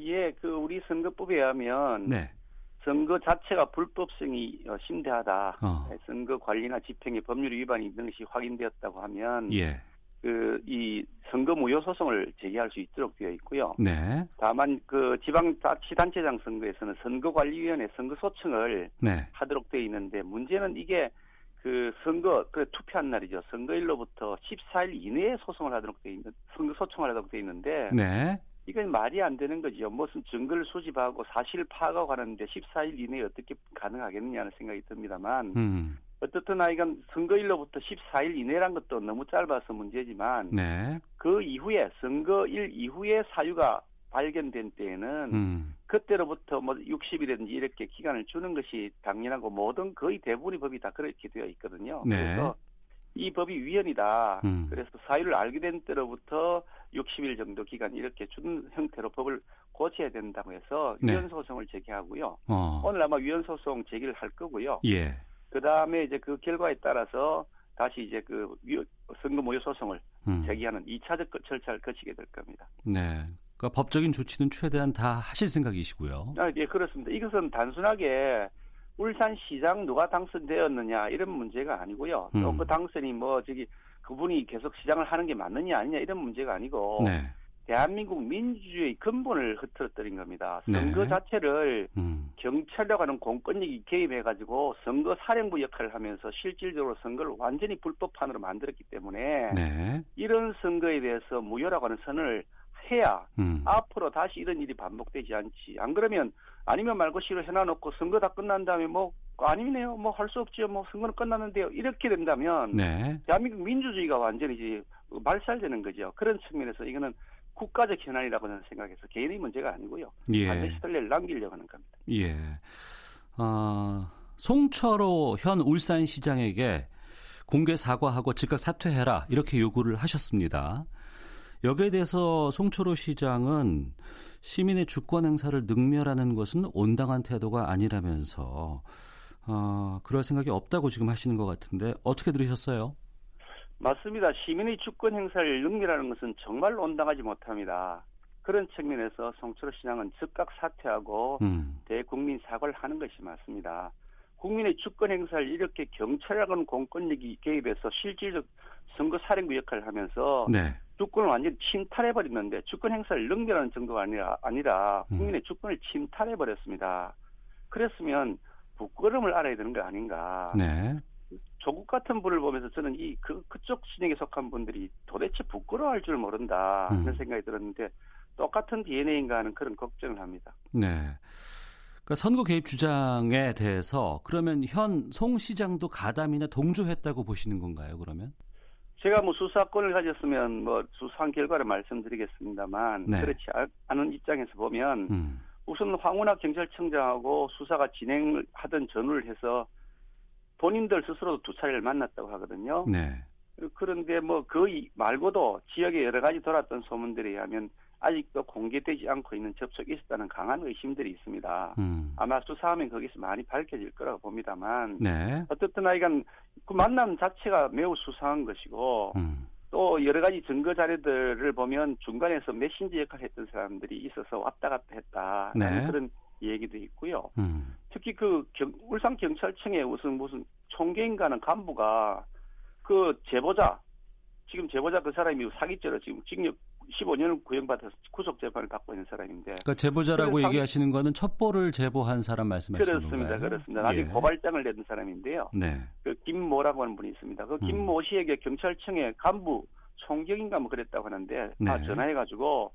예, 0.00 0.32
그 0.40 0.48
우리 0.48 0.80
선거법에 0.88 1.36
의하면 1.36 2.08
네. 2.08 2.28
선거 2.84 3.20
자체가 3.20 3.66
불법성이 3.66 4.58
어, 4.68 4.76
심대하다. 4.84 5.58
어. 5.62 5.88
선거 6.06 6.36
관리나 6.38 6.80
집행의 6.80 7.20
법률 7.20 7.52
위반이 7.52 7.86
있는 7.86 8.10
것이 8.10 8.24
확인되었다고 8.28 9.00
하면 9.00 9.52
예. 9.52 9.80
그 10.26 10.60
이 10.66 11.04
선거 11.30 11.54
무효 11.54 11.80
소송을 11.80 12.32
제기할 12.40 12.70
수 12.70 12.80
있도록 12.80 13.16
되어 13.16 13.30
있고요. 13.30 13.72
네. 13.78 14.24
다만 14.38 14.80
그 14.86 15.16
지방 15.24 15.54
자치단체장 15.60 16.38
선거에서는 16.44 16.94
선거관리위원회 17.02 17.88
선거 17.96 18.14
소청을 18.16 18.90
네. 19.00 19.28
하도록 19.32 19.68
되어 19.70 19.80
있는데 19.82 20.22
문제는 20.22 20.76
이게 20.76 21.10
그 21.62 21.92
선거 22.04 22.44
그 22.50 22.64
투표한 22.70 23.10
날이죠. 23.10 23.42
선거일로부터 23.50 24.36
14일 24.36 24.94
이내에 24.94 25.36
소송을 25.44 25.72
하도록 25.74 26.00
되어 26.02 26.12
있는 26.12 26.32
선거 26.56 26.74
소청을 26.74 27.10
하도록 27.10 27.30
되어 27.30 27.40
있는데 27.40 27.90
네. 27.92 28.38
이건 28.66 28.90
말이 28.90 29.22
안 29.22 29.36
되는 29.36 29.62
거죠. 29.62 29.88
무슨 29.90 30.24
증거를 30.24 30.64
수집하고 30.64 31.24
사실 31.32 31.64
파악하고 31.64 32.10
하는데 32.10 32.44
14일 32.44 32.98
이내에 32.98 33.22
어떻게 33.22 33.54
가능하겠느냐는 33.74 34.50
생각이 34.58 34.82
듭니다만 34.88 35.52
음. 35.56 35.98
어떻든 36.20 36.60
아이간 36.60 37.02
선거일로부터 37.12 37.78
14일 37.80 38.36
이내란 38.36 38.74
것도 38.74 39.00
너무 39.00 39.24
짧아서 39.26 39.72
문제지만 39.72 40.50
네. 40.50 40.98
그 41.16 41.42
이후에 41.42 41.90
선거일 42.00 42.70
이후에 42.72 43.22
사유가 43.30 43.80
발견된 44.10 44.70
때에는 44.72 45.34
음. 45.34 45.76
그때로부터 45.86 46.60
뭐 46.60 46.74
60일이든지 46.74 47.50
이렇게 47.50 47.86
기간을 47.86 48.24
주는 48.26 48.54
것이 48.54 48.90
당연하고 49.02 49.50
모든 49.50 49.94
거의 49.94 50.18
대부분의 50.18 50.58
법이 50.58 50.78
다 50.78 50.90
그렇게 50.90 51.28
되어 51.28 51.44
있거든요. 51.46 52.02
네. 52.06 52.16
그래서 52.16 52.56
이 53.14 53.30
법이 53.30 53.64
위헌이다. 53.64 54.40
음. 54.44 54.66
그래서 54.70 54.90
사유를 55.06 55.34
알게 55.34 55.60
된 55.60 55.80
때로부터 55.82 56.62
60일 56.94 57.36
정도 57.36 57.64
기간 57.64 57.94
이렇게 57.94 58.26
준 58.26 58.68
형태로 58.72 59.10
법을 59.10 59.40
고쳐야 59.72 60.08
된다고 60.10 60.52
해서 60.52 60.96
네. 61.00 61.12
위헌 61.12 61.28
소송을 61.28 61.66
제기하고요. 61.66 62.38
어. 62.48 62.82
오늘 62.84 63.02
아마 63.02 63.16
위헌 63.16 63.42
소송 63.42 63.84
제기를 63.84 64.14
할 64.14 64.30
거고요. 64.30 64.80
예. 64.86 65.14
그 65.56 65.60
다음에 65.62 66.04
이제 66.04 66.18
그 66.18 66.36
결과에 66.36 66.74
따라서 66.82 67.42
다시 67.76 68.02
이제 68.02 68.20
그 68.20 68.54
선거 69.22 69.40
모여 69.40 69.58
소송을 69.60 69.98
음. 70.28 70.44
제기하는 70.46 70.84
2차적 70.84 71.30
절차를 71.46 71.80
거치게 71.80 72.12
될 72.12 72.26
겁니다. 72.26 72.68
네. 72.84 73.24
그러니까 73.56 73.74
법적인 73.74 74.12
조치는 74.12 74.50
최대한 74.50 74.92
다 74.92 75.14
하실 75.14 75.48
생각이시고요. 75.48 76.34
아, 76.36 76.52
예, 76.56 76.66
그렇습니다. 76.66 77.10
이것은 77.10 77.50
단순하게 77.50 78.50
울산시장 78.98 79.86
누가 79.86 80.06
당선되었느냐 80.10 81.08
이런 81.08 81.30
문제가 81.30 81.80
아니고요. 81.80 82.32
음. 82.34 82.42
또그 82.42 82.66
당선이 82.66 83.14
뭐 83.14 83.42
저기 83.42 83.66
그분이 84.02 84.44
계속 84.44 84.76
시장을 84.76 85.06
하는 85.06 85.24
게 85.24 85.32
맞느냐 85.32 85.78
아니냐 85.78 86.00
이런 86.00 86.18
문제가 86.18 86.56
아니고 86.56 87.00
네. 87.02 87.32
대한민국 87.66 88.22
민주주의 88.22 88.94
근본을 88.94 89.56
흐트러뜨린 89.56 90.16
겁니다. 90.16 90.62
네. 90.66 90.80
선거 90.80 91.02
네. 91.02 91.08
자체를 91.08 91.88
음. 91.96 92.30
경찰이라고 92.36 93.02
하는 93.02 93.18
공권력이 93.18 93.82
개입해가지고 93.86 94.76
선거 94.84 95.16
사령부 95.20 95.60
역할을 95.60 95.92
하면서 95.92 96.30
실질적으로 96.30 96.94
선거를 97.02 97.34
완전히 97.38 97.76
불법판으로 97.76 98.38
만들었기 98.38 98.84
때문에 98.84 99.52
네. 99.54 100.02
이런 100.14 100.54
선거에 100.62 101.00
대해서 101.00 101.40
무효라고 101.40 101.86
하는 101.86 101.96
선을 102.04 102.44
해야 102.90 103.26
음. 103.40 103.62
앞으로 103.64 104.10
다시 104.10 104.38
이런 104.38 104.60
일이 104.60 104.72
반복되지 104.72 105.34
않지. 105.34 105.76
안 105.80 105.92
그러면 105.92 106.32
아니면 106.66 106.96
말고 106.96 107.18
싫어 107.20 107.40
해놔놓고 107.42 107.92
선거 107.98 108.20
다 108.20 108.28
끝난 108.28 108.64
다음에 108.64 108.86
뭐 108.86 109.12
아니네요. 109.38 109.96
뭐 109.96 110.12
할 110.12 110.28
수 110.28 110.40
없지요. 110.40 110.68
뭐 110.68 110.84
선거는 110.92 111.14
끝났는데요. 111.16 111.68
이렇게 111.70 112.08
된다면 112.08 112.70
네. 112.76 113.18
대한민국 113.26 113.62
민주주의가 113.62 114.18
완전히 114.18 114.54
이제 114.54 114.82
말살되는 115.10 115.82
거죠. 115.82 116.12
그런 116.14 116.38
측면에서 116.48 116.84
이거는 116.84 117.12
국가적 117.56 117.98
현안이라고 118.00 118.46
저는 118.46 118.62
생각해서 118.68 119.06
개인의 119.08 119.38
문제가 119.38 119.74
아니고요. 119.74 120.10
예. 120.32 120.46
반드시 120.46 120.78
선례를 120.80 121.08
남기려고 121.08 121.52
하는 121.52 121.66
겁니다. 121.66 121.98
예. 122.10 122.36
어, 123.38 124.08
송철호 124.36 125.36
현 125.40 125.60
울산시장에게 125.60 126.86
공개 127.46 127.76
사과하고 127.76 128.34
즉각 128.34 128.60
사퇴해라 128.60 129.26
이렇게 129.28 129.58
요구를 129.58 129.96
하셨습니다. 129.96 130.84
여기에 131.64 131.90
대해서 131.90 132.50
송철호 132.50 132.94
시장은 132.94 133.94
시민의 134.42 134.86
주권 134.86 135.24
행사를 135.24 135.64
능멸하는 135.66 136.34
것은 136.34 136.66
온당한 136.74 137.22
태도가 137.22 137.70
아니라면서 137.70 138.82
어, 139.48 140.00
그럴 140.02 140.22
생각이 140.22 140.50
없다고 140.50 140.90
지금 140.90 141.08
하시는 141.08 141.36
것 141.36 141.46
같은데 141.46 141.94
어떻게 142.02 142.32
들으셨어요? 142.32 142.94
맞습니다. 143.78 144.32
시민의 144.32 144.78
주권 144.78 145.14
행사를 145.14 145.62
능멸하는 145.62 146.08
것은 146.10 146.34
정말 146.38 146.78
온당하지 146.78 147.22
못합니다. 147.22 148.02
그런 148.42 148.68
측면에서 148.68 149.32
송철호 149.40 149.72
시장은 149.72 150.12
즉각 150.18 150.48
사퇴하고 150.58 151.38
음. 151.42 151.80
대국민 151.84 152.38
사과를 152.44 152.72
하는 152.74 152.98
것이 152.98 153.14
맞습니다. 153.20 153.90
국민의 154.36 154.76
주권 154.76 155.10
행사를 155.10 155.46
이렇게 155.48 155.86
경찰이라는 155.90 156.66
공권력이 156.66 157.38
개입해서 157.40 157.90
실질적 157.90 158.46
선거 158.96 159.18
사령부 159.18 159.56
역할을 159.56 159.86
하면서 159.86 160.46
네. 160.50 160.74
주권을 160.98 161.28
완전히 161.28 161.56
침탈해 161.58 162.12
버렸는데 162.12 162.62
주권 162.62 162.92
행사를 162.92 163.28
능멸하는 163.28 163.72
정도가 163.72 164.02
아니라 164.02 164.38
아니라 164.42 165.04
음. 165.10 165.18
국민의 165.18 165.42
주권을 165.42 165.78
침탈해 165.90 166.36
버렸습니다. 166.36 167.14
그랬으면 167.68 168.38
부끄러움을 168.76 169.34
알아야 169.34 169.56
되는 169.56 169.72
거 169.72 169.80
아닌가. 169.80 170.52
네. 170.56 170.96
조국 171.66 171.84
같은 171.88 172.22
분을 172.22 172.38
보면서 172.38 172.68
저는 172.70 172.94
이 172.94 173.16
그 173.20 173.42
그쪽 173.48 173.82
진영에 173.88 174.14
속한 174.14 174.50
분들이 174.52 174.88
도대체 175.06 175.42
부끄러워할 175.48 176.00
줄 176.02 176.16
모른다 176.16 176.86
하는 176.90 177.08
음. 177.08 177.16
생각이 177.16 177.42
들었는데 177.42 177.88
똑같은 178.36 178.84
DNA인가 178.84 179.38
하는 179.38 179.52
그런 179.52 179.74
걱정을 179.74 180.20
합니다. 180.20 180.54
네. 180.70 180.88
그러니까 182.04 182.14
선거 182.14 182.44
개입 182.44 182.66
주장에 182.66 183.52
대해서 183.54 184.20
그러면 184.22 184.62
현 184.64 185.10
송 185.10 185.38
시장도 185.38 185.88
가담이나 185.88 186.46
동조했다고 186.46 187.24
보시는 187.24 187.58
건가요? 187.58 187.98
그러면? 187.98 188.32
제가 189.00 189.20
뭐 189.22 189.32
수사권을 189.34 189.92
가졌으면 189.92 190.62
뭐 190.62 190.84
수사한 190.92 191.32
결과를 191.32 191.64
말씀드리겠습니다만 191.64 193.06
네. 193.08 193.20
그렇지 193.20 193.44
않은 193.88 194.12
입장에서 194.12 194.52
보면 194.54 195.08
음. 195.10 195.40
우선 195.66 195.96
황운학 195.98 196.38
경찰청장하고 196.38 197.48
수사가 197.58 197.88
진행을 197.88 198.46
하던 198.52 198.86
전후를 198.92 199.26
해서 199.26 199.66
본인들 200.58 201.02
스스로도 201.06 201.42
두 201.42 201.54
차례를 201.54 201.80
만났다고 201.80 202.28
하거든요. 202.32 202.84
네. 202.88 203.22
그런데 203.74 204.20
뭐 204.20 204.44
그 204.46 204.66
말고도 204.94 205.60
지역에 205.74 206.04
여러 206.04 206.20
가지 206.20 206.40
돌았던 206.40 206.82
소문들에 206.82 207.30
의하면 207.30 207.70
아직도 208.00 208.42
공개되지 208.44 209.08
않고 209.08 209.36
있는 209.36 209.54
접촉이 209.58 209.94
있었다는 209.94 210.28
강한 210.28 210.62
의심들이 210.62 211.10
있습니다. 211.10 211.74
음. 211.78 212.12
아마 212.16 212.40
수사하면 212.40 212.90
거기서 212.90 213.18
많이 213.18 213.42
밝혀질 213.44 213.90
거라고 213.92 214.18
봅니다만 214.18 214.98
네. 215.00 215.44
어떻든 215.48 215.86
하여간 215.86 216.24
그 216.64 216.74
만남 216.74 217.16
자체가 217.16 217.70
매우 217.72 217.94
수상한 217.96 218.44
것이고 218.44 219.12
음. 219.16 219.48
또 219.70 220.04
여러 220.04 220.20
가지 220.20 220.42
증거 220.46 220.74
자료들을 220.74 221.52
보면 221.52 221.96
중간에서 222.00 222.52
메신저 222.52 222.98
역할을 223.00 223.24
했던 223.24 223.46
사람들이 223.50 223.96
있어서 224.04 224.38
왔다 224.38 224.68
갔다 224.68 224.94
했다 224.94 225.52
네. 225.56 225.86
그런 225.86 226.10
얘기도 226.42 226.76
있고요. 226.78 227.30
음. 227.38 227.74
특히 227.90 228.12
그 228.14 228.46
경, 228.52 228.72
울산 228.82 229.16
경찰청에 229.16 229.84
무슨 229.84 230.12
무슨 230.18 230.44
총계인가는 230.68 231.40
간부가 231.40 232.24
그 232.82 233.18
제보자 233.28 233.78
지금 234.50 234.68
제보자 234.68 235.00
그 235.00 235.12
사람이 235.12 235.48
사기죄로 235.58 235.98
지금 236.00 236.22
징역 236.24 236.54
15년을 237.00 237.42
구형받아서 237.44 237.90
구속 238.12 238.38
재판을 238.38 238.68
받고 238.68 238.94
있는 238.94 239.04
사람인데. 239.10 239.44
그러니까 239.44 239.74
제보자라고 239.74 240.42
얘기하시는 240.44 240.90
거는 240.92 241.14
첩보를 241.14 241.72
제보한 241.72 242.22
사람 242.22 242.46
말씀하시는 242.48 242.86
그렇습니다. 243.00 243.30
건가요? 243.30 243.50
그렇습니다. 243.50 243.82
나중에 243.82 244.02
예. 244.02 244.08
고발장을 244.08 244.62
낸 244.62 244.84
사람인데요. 244.86 245.50
네. 245.52 245.80
그 246.04 246.14
김모라고 246.24 246.82
하는 246.82 246.94
분이 246.94 247.10
있습니다. 247.10 247.44
그 247.46 247.54
음. 247.54 247.66
김모 247.66 248.02
씨에게 248.02 248.36
경찰청의 248.36 249.14
간부 249.16 249.66
총경인가 249.96 250.60
뭐 250.60 250.70
그랬다고 250.70 251.06
하는데 251.06 251.50
네. 251.58 251.64
다 251.64 251.82
전화해가지고 251.82 252.70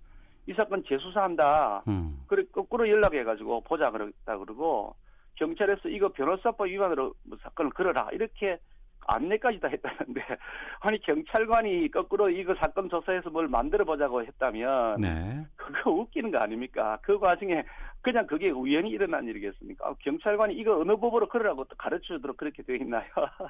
이 0.48 0.54
사건 0.54 0.84
재수사한다. 0.88 1.84
음. 1.88 2.24
그래 2.28 2.44
거꾸로 2.52 2.90
연락해가지고 2.90 3.62
보자 3.62 3.92
그랬다 3.92 4.38
그러고 4.38 4.96
경찰에서 5.36 5.90
이거 5.90 6.10
변호사법 6.10 6.68
위반으로 6.68 7.14
뭐 7.24 7.38
사건을 7.42 7.72
걸어라 7.72 8.10
이렇게 8.12 8.60
안내까지 9.08 9.60
다 9.60 9.68
했다는데 9.68 10.22
아니 10.82 11.00
경찰관이 11.02 11.90
거꾸로 11.92 12.30
이거 12.30 12.54
사건 12.56 12.90
조사해서 12.90 13.30
뭘 13.30 13.48
만들어 13.48 13.84
보자고 13.84 14.24
했다면 14.24 15.02
네. 15.02 15.46
그거 15.56 15.92
웃기는 15.92 16.32
거 16.32 16.38
아닙니까? 16.38 17.00
그 17.02 17.18
과정에 17.18 17.64
그냥 18.02 18.26
그게 18.28 18.50
우연히 18.50 18.90
일어난 18.92 19.26
일이겠습니까? 19.26 19.88
아, 19.88 19.94
경찰관이 20.00 20.56
이거 20.56 20.80
어느 20.80 20.96
법으로 20.96 21.30
그러라고 21.30 21.66
가르쳐 21.78 22.16
주도록 22.16 22.38
그렇게 22.38 22.64
되어 22.64 22.76
있나요? 22.76 23.04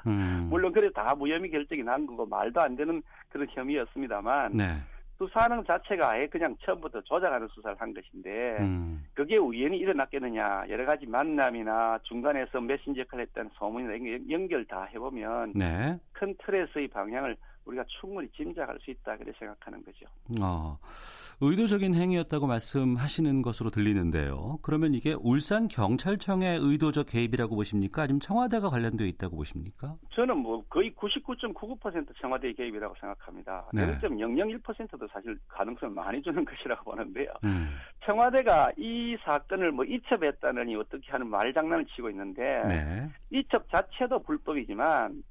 음. 0.08 0.48
물론 0.52 0.72
그래 0.72 0.90
다 0.94 1.16
무혐의 1.16 1.52
결정이 1.52 1.84
난 1.84 2.06
거고 2.06 2.26
말도 2.26 2.62
안 2.62 2.76
되는 2.76 3.02
그런 3.30 3.48
혐의였습니다만 3.50 4.56
네. 4.56 4.78
수사하는 5.22 5.64
자체가 5.66 6.10
아예 6.10 6.26
그냥 6.26 6.56
처음부터 6.66 7.02
조작하는 7.02 7.48
수사를 7.50 7.80
한 7.80 7.94
것인데 7.94 8.58
음. 8.60 9.06
그게 9.14 9.38
우연히 9.38 9.78
일어났겠느냐 9.78 10.66
여러 10.70 10.86
가지 10.86 11.06
만남이나 11.06 12.00
중간에서 12.04 12.60
메신저 12.60 13.02
역할을 13.02 13.26
했다는 13.28 13.52
소문이나 13.54 14.24
연결 14.32 14.66
다 14.66 14.86
해보면 14.92 15.54
네. 15.54 16.00
큰 16.12 16.34
틀에서의 16.44 16.88
방향을 16.88 17.38
우리가 17.66 17.84
충분히 18.00 18.28
짐작할 18.32 18.78
수 18.82 18.92
있다 18.92 19.18
그렇게 19.18 19.38
생각하는 19.38 19.84
거죠. 19.84 20.06
어, 20.42 20.78
의도적인 21.42 21.94
행위였다고 21.96 22.48
말씀하시는 22.48 23.42
것으로 23.42 23.70
들리는데요. 23.70 24.60
그러면 24.62 24.94
이게 24.94 25.16
울산 25.20 25.68
경찰청의 25.68 26.60
의도적 26.62 27.08
개입이라고 27.08 27.56
보십니까? 27.56 28.04
아니면 28.04 28.20
청와대가 28.20 28.70
관련되어 28.70 29.08
있다고 29.08 29.38
보십니까? 29.38 29.96
저는 30.12 30.38
뭐 30.38 30.64
거의 30.70 30.92
99.99% 30.94 32.14
청와대 32.20 32.52
개입이라고 32.54 32.96
생각합니다. 33.00 33.68
네. 33.74 33.98
0.001%도 34.00 35.08
사실 35.12 35.38
가능성을 35.48 35.94
많이 35.94 36.22
주는 36.22 36.44
것이라고 36.46 36.92
보는데요. 36.92 37.32
음. 37.44 37.76
청와대가 38.06 38.72
이 38.78 39.18
사건을 39.24 39.72
뭐 39.72 39.86
이첩했다느니 39.86 40.76
어떻게 40.76 41.12
하는 41.12 41.28
말장난을 41.28 41.86
치고 41.88 42.10
있는데 42.10 42.42
네. 42.68 43.10
이첩 43.32 43.70
자체도 43.70 44.20
불법이지만 44.24 45.24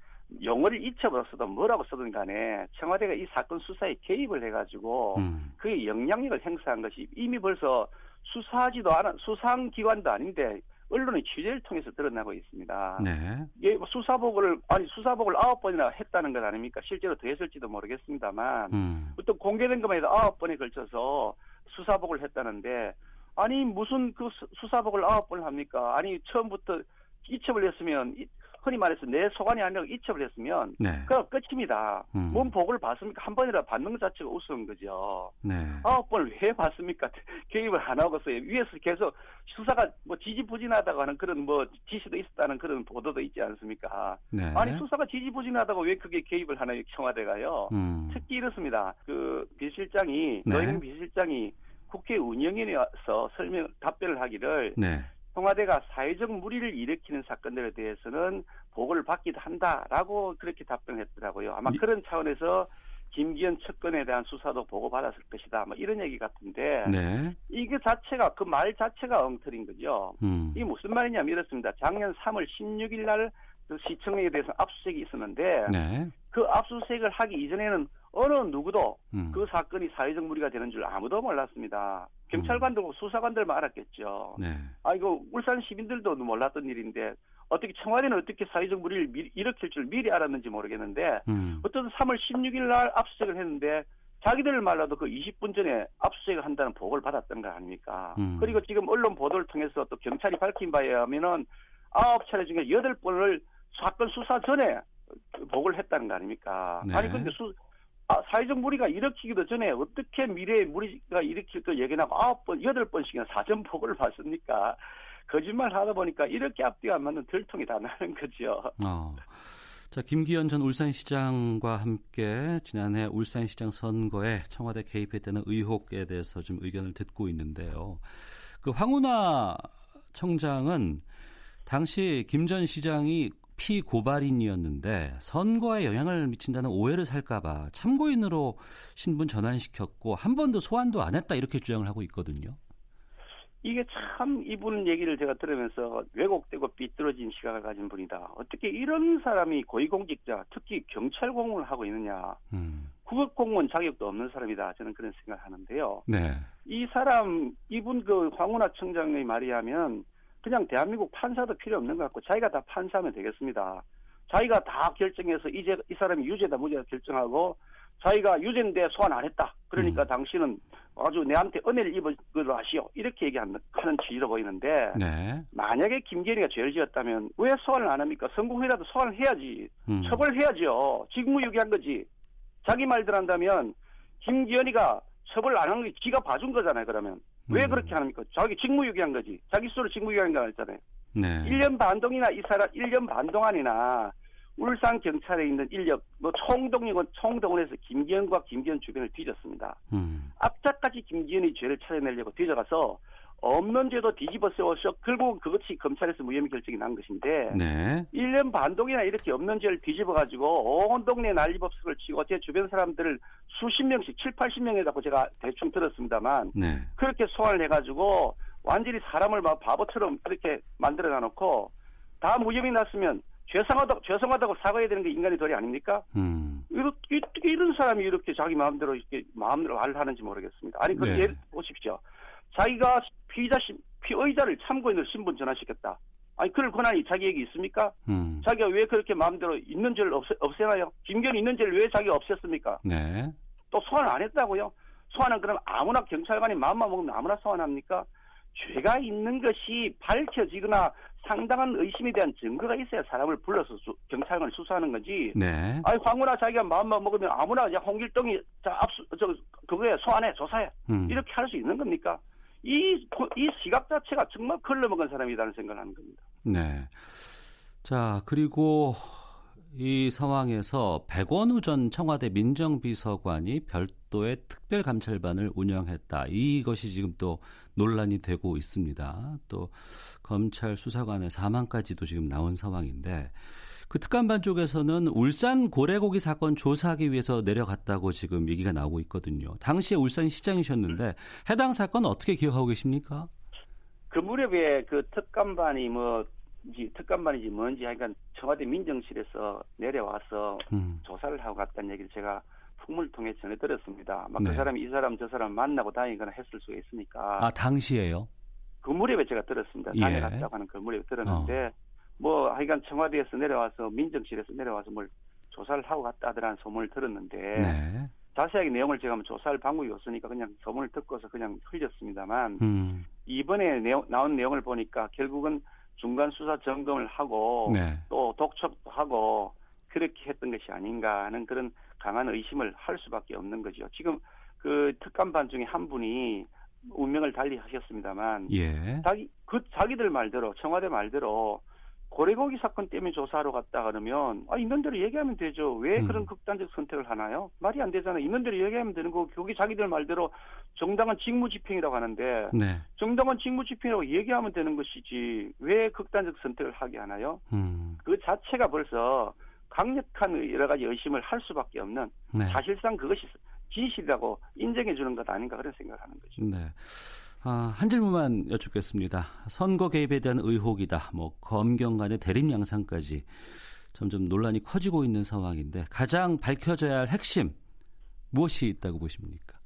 용어를 0.43 0.83
잊혀버렸어도 0.83 1.47
뭐라고 1.47 1.85
쓰든 1.85 2.11
간에 2.13 2.67
청와대가 2.79 3.13
이 3.15 3.27
사건 3.33 3.59
수사에 3.59 3.95
개입을 4.03 4.43
해가지고 4.45 5.17
음. 5.19 5.53
그의 5.57 5.87
영향력을 5.87 6.41
행사한 6.45 6.83
것이 6.83 7.09
이미 7.17 7.39
벌써 7.39 7.87
수사하지도 8.23 8.91
않은 8.93 9.17
수사한 9.19 9.71
기관도 9.71 10.11
아닌데 10.11 10.61
언론의 10.91 11.23
취재를 11.23 11.61
통해서 11.61 11.91
드러나고 11.93 12.33
있습니다. 12.33 13.01
네. 13.05 13.47
예, 13.63 13.77
뭐 13.77 13.87
수사복을 13.87 14.59
아니 14.69 14.87
수사복을 14.89 15.37
아홉 15.37 15.61
번이나 15.63 15.89
했다는 15.91 16.33
것 16.33 16.43
아닙니까? 16.43 16.81
실제로 16.85 17.15
더 17.15 17.29
했을지도 17.29 17.69
모르겠습니다만 17.69 18.73
음. 18.73 19.15
어떤 19.19 19.39
공개된 19.39 19.81
것만 19.81 19.99
해도 19.99 20.09
아홉 20.09 20.39
번에 20.39 20.57
걸쳐서 20.57 21.35
수사복을 21.69 22.23
했다는데 22.23 22.93
아니 23.37 23.65
무슨 23.65 24.13
그 24.13 24.29
수사복을 24.61 25.05
아홉 25.05 25.29
번을 25.29 25.45
합니까? 25.45 25.97
아니 25.97 26.19
처음부터 26.25 26.81
이첩을 27.29 27.73
했으면 27.73 28.17
흔히 28.63 28.77
말해서 28.77 29.07
내 29.07 29.29
소관이 29.31 29.63
아니라 29.63 29.85
이첩을 29.85 30.23
했으면 30.23 30.75
네. 30.79 31.03
그럼 31.07 31.27
끝입니다. 31.29 32.05
음. 32.15 32.31
뭔 32.33 32.51
복을 32.51 32.79
받습니까? 32.79 33.25
한 33.25 33.35
번이라 33.35 33.63
받는 33.63 33.93
것 33.93 34.01
자체가 34.01 34.31
우스운 34.31 34.67
거죠. 34.67 35.31
네. 35.43 35.55
아홉 35.83 36.09
번을 36.11 36.37
왜 36.43 36.53
받습니까? 36.53 37.09
개입을 37.49 37.81
안 37.81 37.99
하고서 37.99 38.31
위에서 38.31 38.71
계속 38.83 39.15
수사가 39.47 39.89
뭐 40.05 40.17
지지부진하다고 40.17 41.01
하는 41.01 41.17
그런 41.17 41.41
뭐 41.41 41.67
지시도 41.89 42.17
있었다는 42.17 42.59
그런 42.59 42.85
보도도 42.85 43.21
있지 43.21 43.41
않습니까? 43.41 44.17
네. 44.31 44.53
아니 44.55 44.77
수사가 44.79 45.07
지지부진하다고 45.07 45.83
왜 45.83 45.97
그게 45.97 46.21
개입을 46.21 46.61
하나요? 46.61 46.83
청와대가요. 46.95 47.69
음. 47.73 48.11
특히 48.13 48.37
이렇습니다. 48.37 48.95
그 49.07 49.49
비실장이 49.59 50.43
네. 50.45 50.55
노영 50.55 50.81
비실장이 50.81 51.53
국회 51.89 52.17
운영위원회에 52.17 52.77
와서 52.77 53.29
설명 53.37 53.67
답변을 53.81 54.21
하기를 54.21 54.75
네. 54.77 55.03
청와대가 55.35 55.81
사회적 55.91 56.31
무리를 56.31 56.75
일으키는 56.75 57.23
사건들에 57.27 57.71
대해서는 57.71 58.45
보고를 58.75 59.03
받기도 59.05 59.41
한다라고 59.41 60.35
그렇게 60.39 60.65
답변했더라고요. 60.65 61.55
아마 61.55 61.71
그런 61.79 62.03
차원에서 62.07 62.67
김기현 63.13 63.59
측근에 63.59 64.05
대한 64.05 64.23
수사도 64.25 64.65
보고받았을 64.65 65.19
것이다. 65.31 65.65
뭐 65.67 65.77
이런 65.77 66.01
얘기 66.01 66.17
같은데 66.19 66.85
네. 66.89 67.35
이게 67.49 67.77
자체가 67.83 68.35
그 68.35 68.45
말 68.45 68.73
자체가 68.75 69.27
엉터리인 69.27 69.67
거죠. 69.67 70.15
음. 70.23 70.53
이게 70.55 70.65
무슨 70.65 70.91
말이냐면 70.91 71.29
이렇습니다. 71.29 71.73
작년 71.81 72.15
3월 72.15 72.47
16일 72.47 73.05
날그 73.05 73.79
시청에 73.89 74.29
대해서 74.31 74.53
압수수색이 74.59 75.01
있었는데 75.03 75.67
네. 75.73 76.07
그 76.31 76.43
압수수색을 76.49 77.11
하기 77.11 77.35
이전에는 77.35 77.89
어느 78.13 78.35
누구도 78.35 78.97
음. 79.15 79.31
그 79.33 79.47
사건이 79.51 79.89
사회적 79.95 80.25
무리가 80.25 80.49
되는 80.49 80.71
줄 80.71 80.85
아무도 80.85 81.21
몰랐습니다. 81.21 82.09
경찰관들, 82.29 82.83
음. 82.83 82.93
수사관들만 82.93 83.57
알았겠죠. 83.57 84.37
네. 84.39 84.59
아, 84.83 84.95
이거 84.95 85.21
울산 85.33 85.61
시민들도 85.61 86.17
몰랐던 86.17 86.65
일인데 86.65 87.15
어떻게 87.49 87.73
청와대는 87.83 88.19
어떻게 88.19 88.45
사회적 88.47 88.81
무리를 88.81 89.09
미, 89.09 89.31
일으킬 89.35 89.71
줄 89.71 89.85
미리 89.87 90.11
알았는지 90.11 90.49
모르겠는데 90.49 91.21
음. 91.29 91.61
어떤 91.65 91.89
3월 91.91 92.17
16일 92.19 92.63
날 92.69 92.93
압수수색을 92.95 93.37
했는데 93.37 93.85
자기들 94.25 94.61
말로도 94.61 94.97
그 94.97 95.07
20분 95.07 95.55
전에 95.55 95.87
압수수색을 95.99 96.45
한다는 96.45 96.73
보고를 96.75 97.03
받았던 97.03 97.43
거 97.43 97.49
아닙니까? 97.49 98.15
음. 98.19 98.37
그리고 98.39 98.61
지금 98.61 98.89
언론 98.89 99.15
보도를 99.15 99.47
통해서 99.47 99.85
또 99.89 99.97
경찰이 99.97 100.37
밝힌 100.39 100.71
바에 100.71 100.89
의하면은 100.89 101.47
아홉 101.91 102.27
차례 102.29 102.45
중에 102.45 102.69
여덟 102.71 102.95
번을 102.95 103.41
사건 103.81 104.09
수사 104.09 104.39
전에 104.41 104.79
보고를 105.51 105.79
했다는 105.79 106.07
거 106.07 106.15
아닙니까? 106.15 106.83
네. 106.87 106.95
아니 106.95 107.11
근데 107.11 107.31
수 107.33 107.53
아, 108.11 108.21
사회적 108.29 108.59
무리가 108.59 108.89
일으키기도 108.89 109.47
전에 109.47 109.71
어떻게 109.71 110.27
미래의 110.27 110.67
무리가 110.67 111.23
일으킬 111.23 111.63
걸 111.63 111.79
예견하고 111.79 112.21
아홉 112.21 112.45
번, 112.45 112.61
여덟 112.65 112.85
번씩이나 112.85 113.25
사전 113.33 113.63
보고를 113.63 113.95
받습니까? 113.95 114.77
거짓말 115.29 115.73
하다 115.73 115.93
보니까 115.93 116.27
이렇게 116.27 116.65
앞뒤가 116.65 116.97
안 116.97 117.05
맞는 117.05 117.25
들통이 117.31 117.65
다 117.65 117.79
나는 117.79 118.13
거죠. 118.17 118.61
어. 118.85 119.15
자, 119.91 120.03
김기현 120.03 120.49
전 120.49 120.61
울산시장과 120.61 121.77
함께 121.77 122.59
지난해 122.65 123.07
울산시장 123.07 123.71
선거에 123.71 124.41
청와대 124.49 124.83
개입했다는 124.83 125.45
의혹에 125.47 126.05
대해서 126.05 126.43
좀 126.43 126.59
의견을 126.63 126.95
듣고 126.95 127.29
있는데요. 127.29 128.01
그 128.61 128.71
황운하 128.71 129.57
청장은 130.15 131.01
당시 131.65 132.25
김 132.29 132.47
전 132.49 132.67
시장이 132.67 133.31
피고발인이었는데 133.61 135.17
선거에 135.19 135.85
영향을 135.85 136.27
미친다는 136.29 136.71
오해를 136.71 137.05
살까봐 137.05 137.69
참고인으로 137.73 138.57
신분 138.95 139.29
전환시켰고 139.29 140.15
한 140.15 140.35
번도 140.35 140.61
소환도 140.61 141.03
안 141.03 141.15
했다 141.15 141.35
이렇게 141.35 141.59
주장을 141.59 141.87
하고 141.87 142.01
있거든요. 142.03 142.57
이게 143.63 143.85
참 144.17 144.43
이분 144.47 144.87
얘기를 144.87 145.19
제가 145.19 145.35
들으면서 145.35 146.03
왜곡되고 146.15 146.69
삐뚤어진 146.69 147.31
시각을 147.31 147.61
가진 147.61 147.91
분이다. 147.91 148.33
어떻게 148.37 148.71
이런 148.71 149.21
사람이 149.21 149.65
고위공직자, 149.65 150.45
특히 150.49 150.83
경찰 150.87 151.31
공무원을 151.31 151.71
하고 151.71 151.85
있느냐. 151.85 152.35
음. 152.55 152.91
국업 153.05 153.35
공무원 153.35 153.69
자격도 153.69 154.09
없는 154.09 154.31
사람이다. 154.33 154.73
저는 154.79 154.95
그런 154.95 155.13
생각을 155.13 155.45
하는데요. 155.45 156.03
네. 156.07 156.33
이 156.65 156.87
사람, 156.87 157.53
이분 157.69 158.03
그 158.03 158.29
황운하 158.29 158.71
청장의 158.79 159.25
말이하면 159.25 160.05
그냥 160.43 160.67
대한민국 160.67 161.11
판사도 161.13 161.55
필요 161.55 161.77
없는 161.79 161.97
것 161.97 162.05
같고 162.05 162.21
자기가 162.23 162.49
다 162.51 162.63
판사하면 162.67 163.13
되겠습니다. 163.13 163.83
자기가 164.31 164.61
다 164.61 164.93
결정해서 164.97 165.49
이제 165.49 165.77
이 165.91 165.95
사람이 165.95 166.25
유죄다 166.27 166.57
무죄다 166.57 166.83
결정하고 166.89 167.57
자기가 168.03 168.41
유죄인데 168.41 168.89
소환 168.93 169.13
안 169.13 169.25
했다. 169.25 169.55
그러니까 169.69 170.03
음. 170.03 170.07
당신은 170.07 170.59
아주 170.97 171.23
내한테 171.25 171.61
은혜를 171.67 171.95
입어으로 171.97 172.57
하시오. 172.57 172.89
이렇게 172.95 173.27
얘기하는 173.27 173.59
취지로 174.07 174.29
보이는데 174.29 174.93
네. 174.97 175.43
만약에 175.53 176.01
김기현이가 176.01 176.49
죄를 176.51 176.73
지었다면 176.73 177.31
왜 177.37 177.55
소환을 177.61 177.89
안 177.89 178.01
합니까? 178.01 178.29
성공회라도 178.35 178.85
소환을 178.85 179.15
해야지. 179.15 179.69
음. 179.89 180.03
처벌해야죠. 180.09 181.07
직무유기한 181.13 181.69
거지. 181.71 182.05
자기 182.67 182.87
말들 182.87 183.15
한다면 183.15 183.75
김기현이가 184.21 185.01
처벌 185.33 185.57
안 185.57 185.69
한 185.71 185.83
게 185.83 185.93
지가 186.03 186.21
봐준 186.21 186.53
거잖아요. 186.53 186.85
그러면 186.87 187.21
왜 187.51 187.65
음. 187.65 187.71
그렇게 187.71 187.95
합니까? 187.95 188.23
자기 188.35 188.57
직무유기한 188.57 189.13
거지. 189.13 189.39
자기 189.53 189.69
스스로 189.69 189.89
직무유기한 189.89 190.33
거 190.33 190.47
했잖아요. 190.47 190.79
네. 191.13 191.29
1년 191.45 191.77
반 191.77 192.01
동이나 192.01 192.31
이 192.31 192.41
사람 192.49 192.69
1년 192.69 193.09
반 193.09 193.27
동안이나 193.27 194.13
울산 194.57 195.01
경찰에 195.01 195.47
있는 195.49 195.67
인력 195.71 196.03
뭐 196.19 196.31
총동이건 196.47 197.09
총동원해서 197.13 197.75
김기현과 197.81 198.45
김기현 198.45 198.81
주변을 198.81 199.09
뒤졌습니다. 199.13 199.75
음. 199.93 200.31
앞자까지 200.39 201.03
김기현의 201.03 201.55
죄를 201.55 201.77
찾아내려고 201.79 202.31
뒤져가서 202.33 202.99
없는 203.43 203.91
죄도 203.91 204.15
뒤집어 204.15 204.51
세워서 204.51 204.93
결국은 205.05 205.41
그것이 205.41 205.77
검찰에서 205.77 206.23
무혐의 206.23 206.51
결정이 206.51 206.77
난 206.77 206.95
것인데 206.95 207.53
네. 207.57 208.05
1년 208.13 208.53
반 208.53 208.77
동이나 208.77 209.03
이렇게 209.03 209.33
없는 209.33 209.61
죄를 209.61 209.81
뒤집어 209.81 210.13
가지고 210.13 210.89
온 210.89 211.05
동네 211.05 211.33
난리법석을 211.33 211.97
치고 211.97 212.25
제 212.25 212.39
주변 212.41 212.69
사람들을 212.69 213.19
수십 213.49 213.83
명씩 213.85 214.17
7, 214.19 214.33
80명이라고 214.33 215.03
제가 215.03 215.29
대충 215.41 215.71
들었습니다만 215.73 216.53
네. 216.55 216.79
그렇게 216.97 217.27
소환을 217.29 217.63
해 217.63 217.69
가지고 217.69 218.35
완전히 218.63 219.01
사람을 219.01 219.41
막 219.41 219.59
바보처럼 219.61 220.19
그렇게 220.23 220.61
만들어 220.77 221.09
놔 221.09 221.21
놓고 221.21 221.71
다 222.21 222.37
무혐의 222.39 222.73
났으면 222.73 223.23
죄송하다고, 223.53 224.03
죄송하다고 224.03 224.57
사과해야 224.63 224.89
되는 224.89 225.03
게 225.03 225.11
인간의 225.11 225.39
도리 225.39 225.55
아닙니까? 225.55 226.03
음. 226.15 226.65
이렇게, 226.71 227.21
이런 227.43 227.73
사람이 227.75 228.05
이렇게 228.05 228.33
자기 228.35 228.55
마음대로 228.55 228.95
이렇게 228.95 229.25
마음대로 229.35 229.75
말을 229.77 229.97
하는지 229.97 230.23
모르겠습니다. 230.23 230.79
아니, 230.81 230.95
그 230.95 231.05
네. 231.05 231.19
예를 231.21 231.37
보십시오. 231.51 231.99
자기가 232.57 233.01
피의자, 233.29 233.59
피의자를 234.03 234.57
참고인으로 234.67 235.05
신분 235.07 235.37
전환시켰다. 235.37 235.99
아니 236.37 236.53
그럴 236.53 236.71
권한이 236.73 237.05
자기에게 237.05 237.43
있습니까? 237.43 237.93
음. 238.09 238.41
자기가 238.45 238.69
왜 238.69 238.85
그렇게 238.87 239.13
마음대로 239.15 239.57
있는 239.59 239.95
죄를 239.95 240.15
없애, 240.15 240.35
없애나요? 240.41 240.91
김기현 241.05 241.37
있는 241.37 241.57
죄를 241.57 241.75
왜 241.79 241.89
자기가 241.91 242.17
없앴습니까? 242.19 242.79
네. 242.83 243.31
또 243.71 243.81
소환을 243.83 244.11
안 244.11 244.23
했다고요? 244.23 244.73
소환은 245.11 245.41
그럼 245.41 245.59
아무나 245.65 246.01
경찰관이 246.05 246.55
마음만 246.55 246.89
먹으면 246.89 247.15
아무나 247.15 247.37
소환합니까? 247.37 248.05
죄가 248.75 248.99
있는 248.99 249.41
것이 249.41 249.95
밝혀지거나 250.01 250.91
상당한 251.29 251.75
의심에 251.77 252.11
대한 252.13 252.33
증거가 252.41 252.75
있어야 252.75 253.03
사람을 253.09 253.37
불러서 253.39 253.77
수, 253.77 253.95
경찰관을 254.09 254.51
수사하는 254.53 254.91
거지. 254.91 255.33
네. 255.37 255.81
아니 255.85 256.01
황운하 256.03 256.37
자기가 256.39 256.65
마음만 256.65 257.05
먹으면 257.05 257.31
아무나 257.31 257.71
야 257.73 257.79
홍길동이 257.79 258.41
자 258.65 258.79
압수 258.81 259.05
저 259.19 259.35
그거에 259.67 259.95
소환해 259.99 260.33
조사해 260.33 260.71
음. 260.89 261.07
이렇게 261.11 261.31
할 261.33 261.47
수 261.49 261.57
있는 261.57 261.77
겁니까? 261.77 262.19
이, 262.63 263.07
이 263.37 263.49
시각 263.63 263.89
자체가 263.89 264.27
정말 264.33 264.59
걸러먹은 264.63 265.09
사람이라는 265.09 265.53
생각을 265.55 265.81
하는 265.81 265.95
겁니다. 265.95 266.23
네. 266.43 266.89
자, 267.83 268.23
그리고 268.27 268.95
이 269.77 270.11
상황에서 270.11 271.05
백원우 271.07 271.61
전 271.61 271.91
청와대 271.91 272.29
민정비서관이 272.29 273.61
별도의 273.67 274.39
특별감찰반을 274.49 275.53
운영했다. 275.55 276.27
이것이 276.29 276.91
지금 276.91 277.15
또 277.19 277.39
논란이 277.75 278.19
되고 278.19 278.57
있습니다. 278.57 279.39
또 279.49 279.71
검찰 280.23 280.77
수사관의 280.77 281.31
사망까지도 281.31 282.05
지금 282.05 282.29
나온 282.29 282.57
상황인데 282.57 283.31
그 283.91 283.99
특감반 283.99 284.41
쪽에서는 284.41 285.09
울산 285.09 285.69
고래고기 285.69 286.21
사건 286.21 286.55
조사하기 286.55 287.11
위해서 287.11 287.43
내려갔다고 287.45 288.13
지금 288.13 288.49
얘기가 288.49 288.71
나오고 288.71 289.01
있거든요. 289.01 289.57
당시에 289.57 289.97
울산 289.97 290.29
시장이셨는데 290.29 291.15
해당 291.51 291.73
사건 291.73 292.05
어떻게 292.05 292.37
기억하고 292.37 292.67
계십니까? 292.67 293.27
그 294.09 294.21
무렵에 294.21 294.85
그 294.85 295.03
특감반이 295.11 295.89
뭐 295.89 296.25
특감반이지 296.95 297.49
뭔지 297.49 297.85
하여간 297.85 298.15
청와대 298.39 298.65
민정실에서 298.65 299.61
내려와서 299.77 300.61
음. 300.73 301.01
조사를 301.03 301.45
하고 301.45 301.57
갔다는 301.57 301.91
얘기를 301.91 302.09
제가 302.15 302.41
풍물 302.87 303.11
통해 303.11 303.35
전해 303.41 303.57
들었습니다. 303.57 304.29
막그 304.31 304.51
네. 304.51 304.55
사람이 304.55 304.83
이 304.83 304.89
사람 304.91 305.19
저 305.19 305.27
사람 305.27 305.51
만나고 305.51 305.91
다니거나 305.91 306.31
했을 306.39 306.61
수가 306.61 306.79
있으니까. 306.79 307.45
아 307.45 307.51
당시에요? 307.51 308.29
그 308.83 308.93
무렵에 308.93 309.25
제가 309.27 309.43
들었습니다. 309.43 309.91
예. 309.97 310.01
다녀갔다고 310.01 310.55
하는 310.55 310.69
그 310.69 310.77
무렵에 310.77 311.03
들었는데 311.09 311.67
어. 311.67 311.90
뭐 312.21 312.53
하여간 312.53 312.83
청와대에서 312.83 313.37
내려와서 313.37 313.91
민정실에서 313.91 314.53
내려와서 314.53 314.91
뭘 314.91 315.09
조사를 315.51 315.83
하고 315.85 316.03
갔다더라는 316.03 316.57
소문을 316.61 316.91
들었는데 316.91 317.39
네. 317.39 318.09
자세하게 318.37 318.71
내용을 318.71 318.99
제가 318.99 319.17
뭐 319.17 319.25
조사할 319.25 319.59
방법이 319.59 319.91
없으니까 319.91 320.29
그냥 320.29 320.55
소문을 320.61 320.91
듣고서 320.91 321.29
그냥 321.29 321.59
흘렸습니다만 321.65 322.59
음. 322.63 323.07
이번에 323.27 323.81
내용, 323.81 324.05
나온 324.09 324.37
내용을 324.37 324.61
보니까 324.61 325.09
결국은 325.13 325.61
중간 325.97 326.31
수사 326.31 326.57
점검을 326.59 327.07
하고 327.07 327.71
네. 327.73 327.99
또 328.09 328.35
독촉도 328.37 328.91
하고 328.91 329.53
그렇게 329.89 330.31
했던 330.31 330.51
것이 330.51 330.71
아닌가 330.71 331.25
하는 331.25 331.47
그런 331.47 331.73
강한 331.99 332.29
의심을 332.29 332.73
할 332.77 332.99
수밖에 332.99 333.35
없는 333.35 333.63
거죠. 333.63 333.89
지금 333.95 334.19
그 334.59 334.93
특감반 335.01 335.49
중에 335.49 335.65
한 335.65 335.89
분이 335.89 336.47
운명을 336.93 337.33
달리 337.33 337.57
하셨습니다만 337.57 338.49
예. 338.53 339.03
자기 339.05 339.29
그 339.45 339.61
자기들 339.73 340.09
말대로 340.11 340.55
청와대 340.55 340.89
말대로 340.89 341.61
고래고기 342.11 342.59
사건 342.61 342.89
때문에 342.89 343.13
조사하러 343.13 343.53
갔다 343.53 343.85
그러면 343.85 344.45
아 344.49 344.59
있는 344.59 344.83
대로 344.83 344.99
얘기하면 344.99 345.37
되죠. 345.37 345.77
왜 345.77 346.01
음. 346.01 346.07
그런 346.07 346.27
극단적 346.27 346.69
선택을 346.75 347.09
하나요? 347.09 347.51
말이 347.61 347.81
안 347.81 347.91
되잖아요. 347.91 348.23
있는 348.23 348.43
대로 348.43 348.59
얘기하면 348.59 348.93
되는 348.93 349.11
거고 349.11 349.31
거기 349.35 349.55
자기들 349.55 349.87
말대로 349.89 350.31
정당한 350.75 351.17
직무집행이라고 351.19 351.95
하는데 351.95 352.51
네. 352.53 352.79
정당한 352.97 353.39
직무집행이라고 353.39 354.07
얘기하면 354.07 354.53
되는 354.53 354.77
것이지 354.77 355.53
왜 355.61 355.89
극단적 355.91 356.35
선택을 356.43 356.73
하게 356.73 356.99
하나요? 356.99 357.41
음. 357.53 357.97
그 358.05 358.19
자체가 358.21 358.67
벌써 358.67 359.33
강력한 359.69 360.35
여러 360.53 360.67
가지 360.67 360.85
의심을 360.85 361.21
할 361.21 361.41
수밖에 361.43 361.79
없는 361.79 362.11
네. 362.35 362.47
사실상 362.47 362.97
그것이 362.97 363.23
진실이라고 363.73 364.37
인정해 364.57 364.95
주는 364.97 365.15
것 365.15 365.29
아닌가 365.31 365.57
그런 365.57 365.73
생각을 365.79 366.01
하는 366.03 366.15
거죠. 366.19 366.45
네. 366.45 366.67
아, 367.43 367.73
한 367.75 367.89
질문만 367.89 368.51
여쭙겠습니다. 368.51 369.25
선거 369.49 369.89
개입에 369.89 370.21
대한 370.21 370.39
의혹이다. 370.41 371.11
뭐 371.15 371.33
검경 371.41 371.97
간의 371.97 372.19
대립 372.19 372.51
양상까지 372.51 373.25
점점 373.95 374.29
논란이 374.29 374.63
커지고 374.63 375.05
있는 375.05 375.25
상황인데 375.25 375.85
가장 375.91 376.39
밝혀져야 376.39 377.01
할 377.01 377.09
핵심 377.09 377.51
무엇이 378.31 378.67
있다고 378.69 378.99
보십니까? 378.99 379.59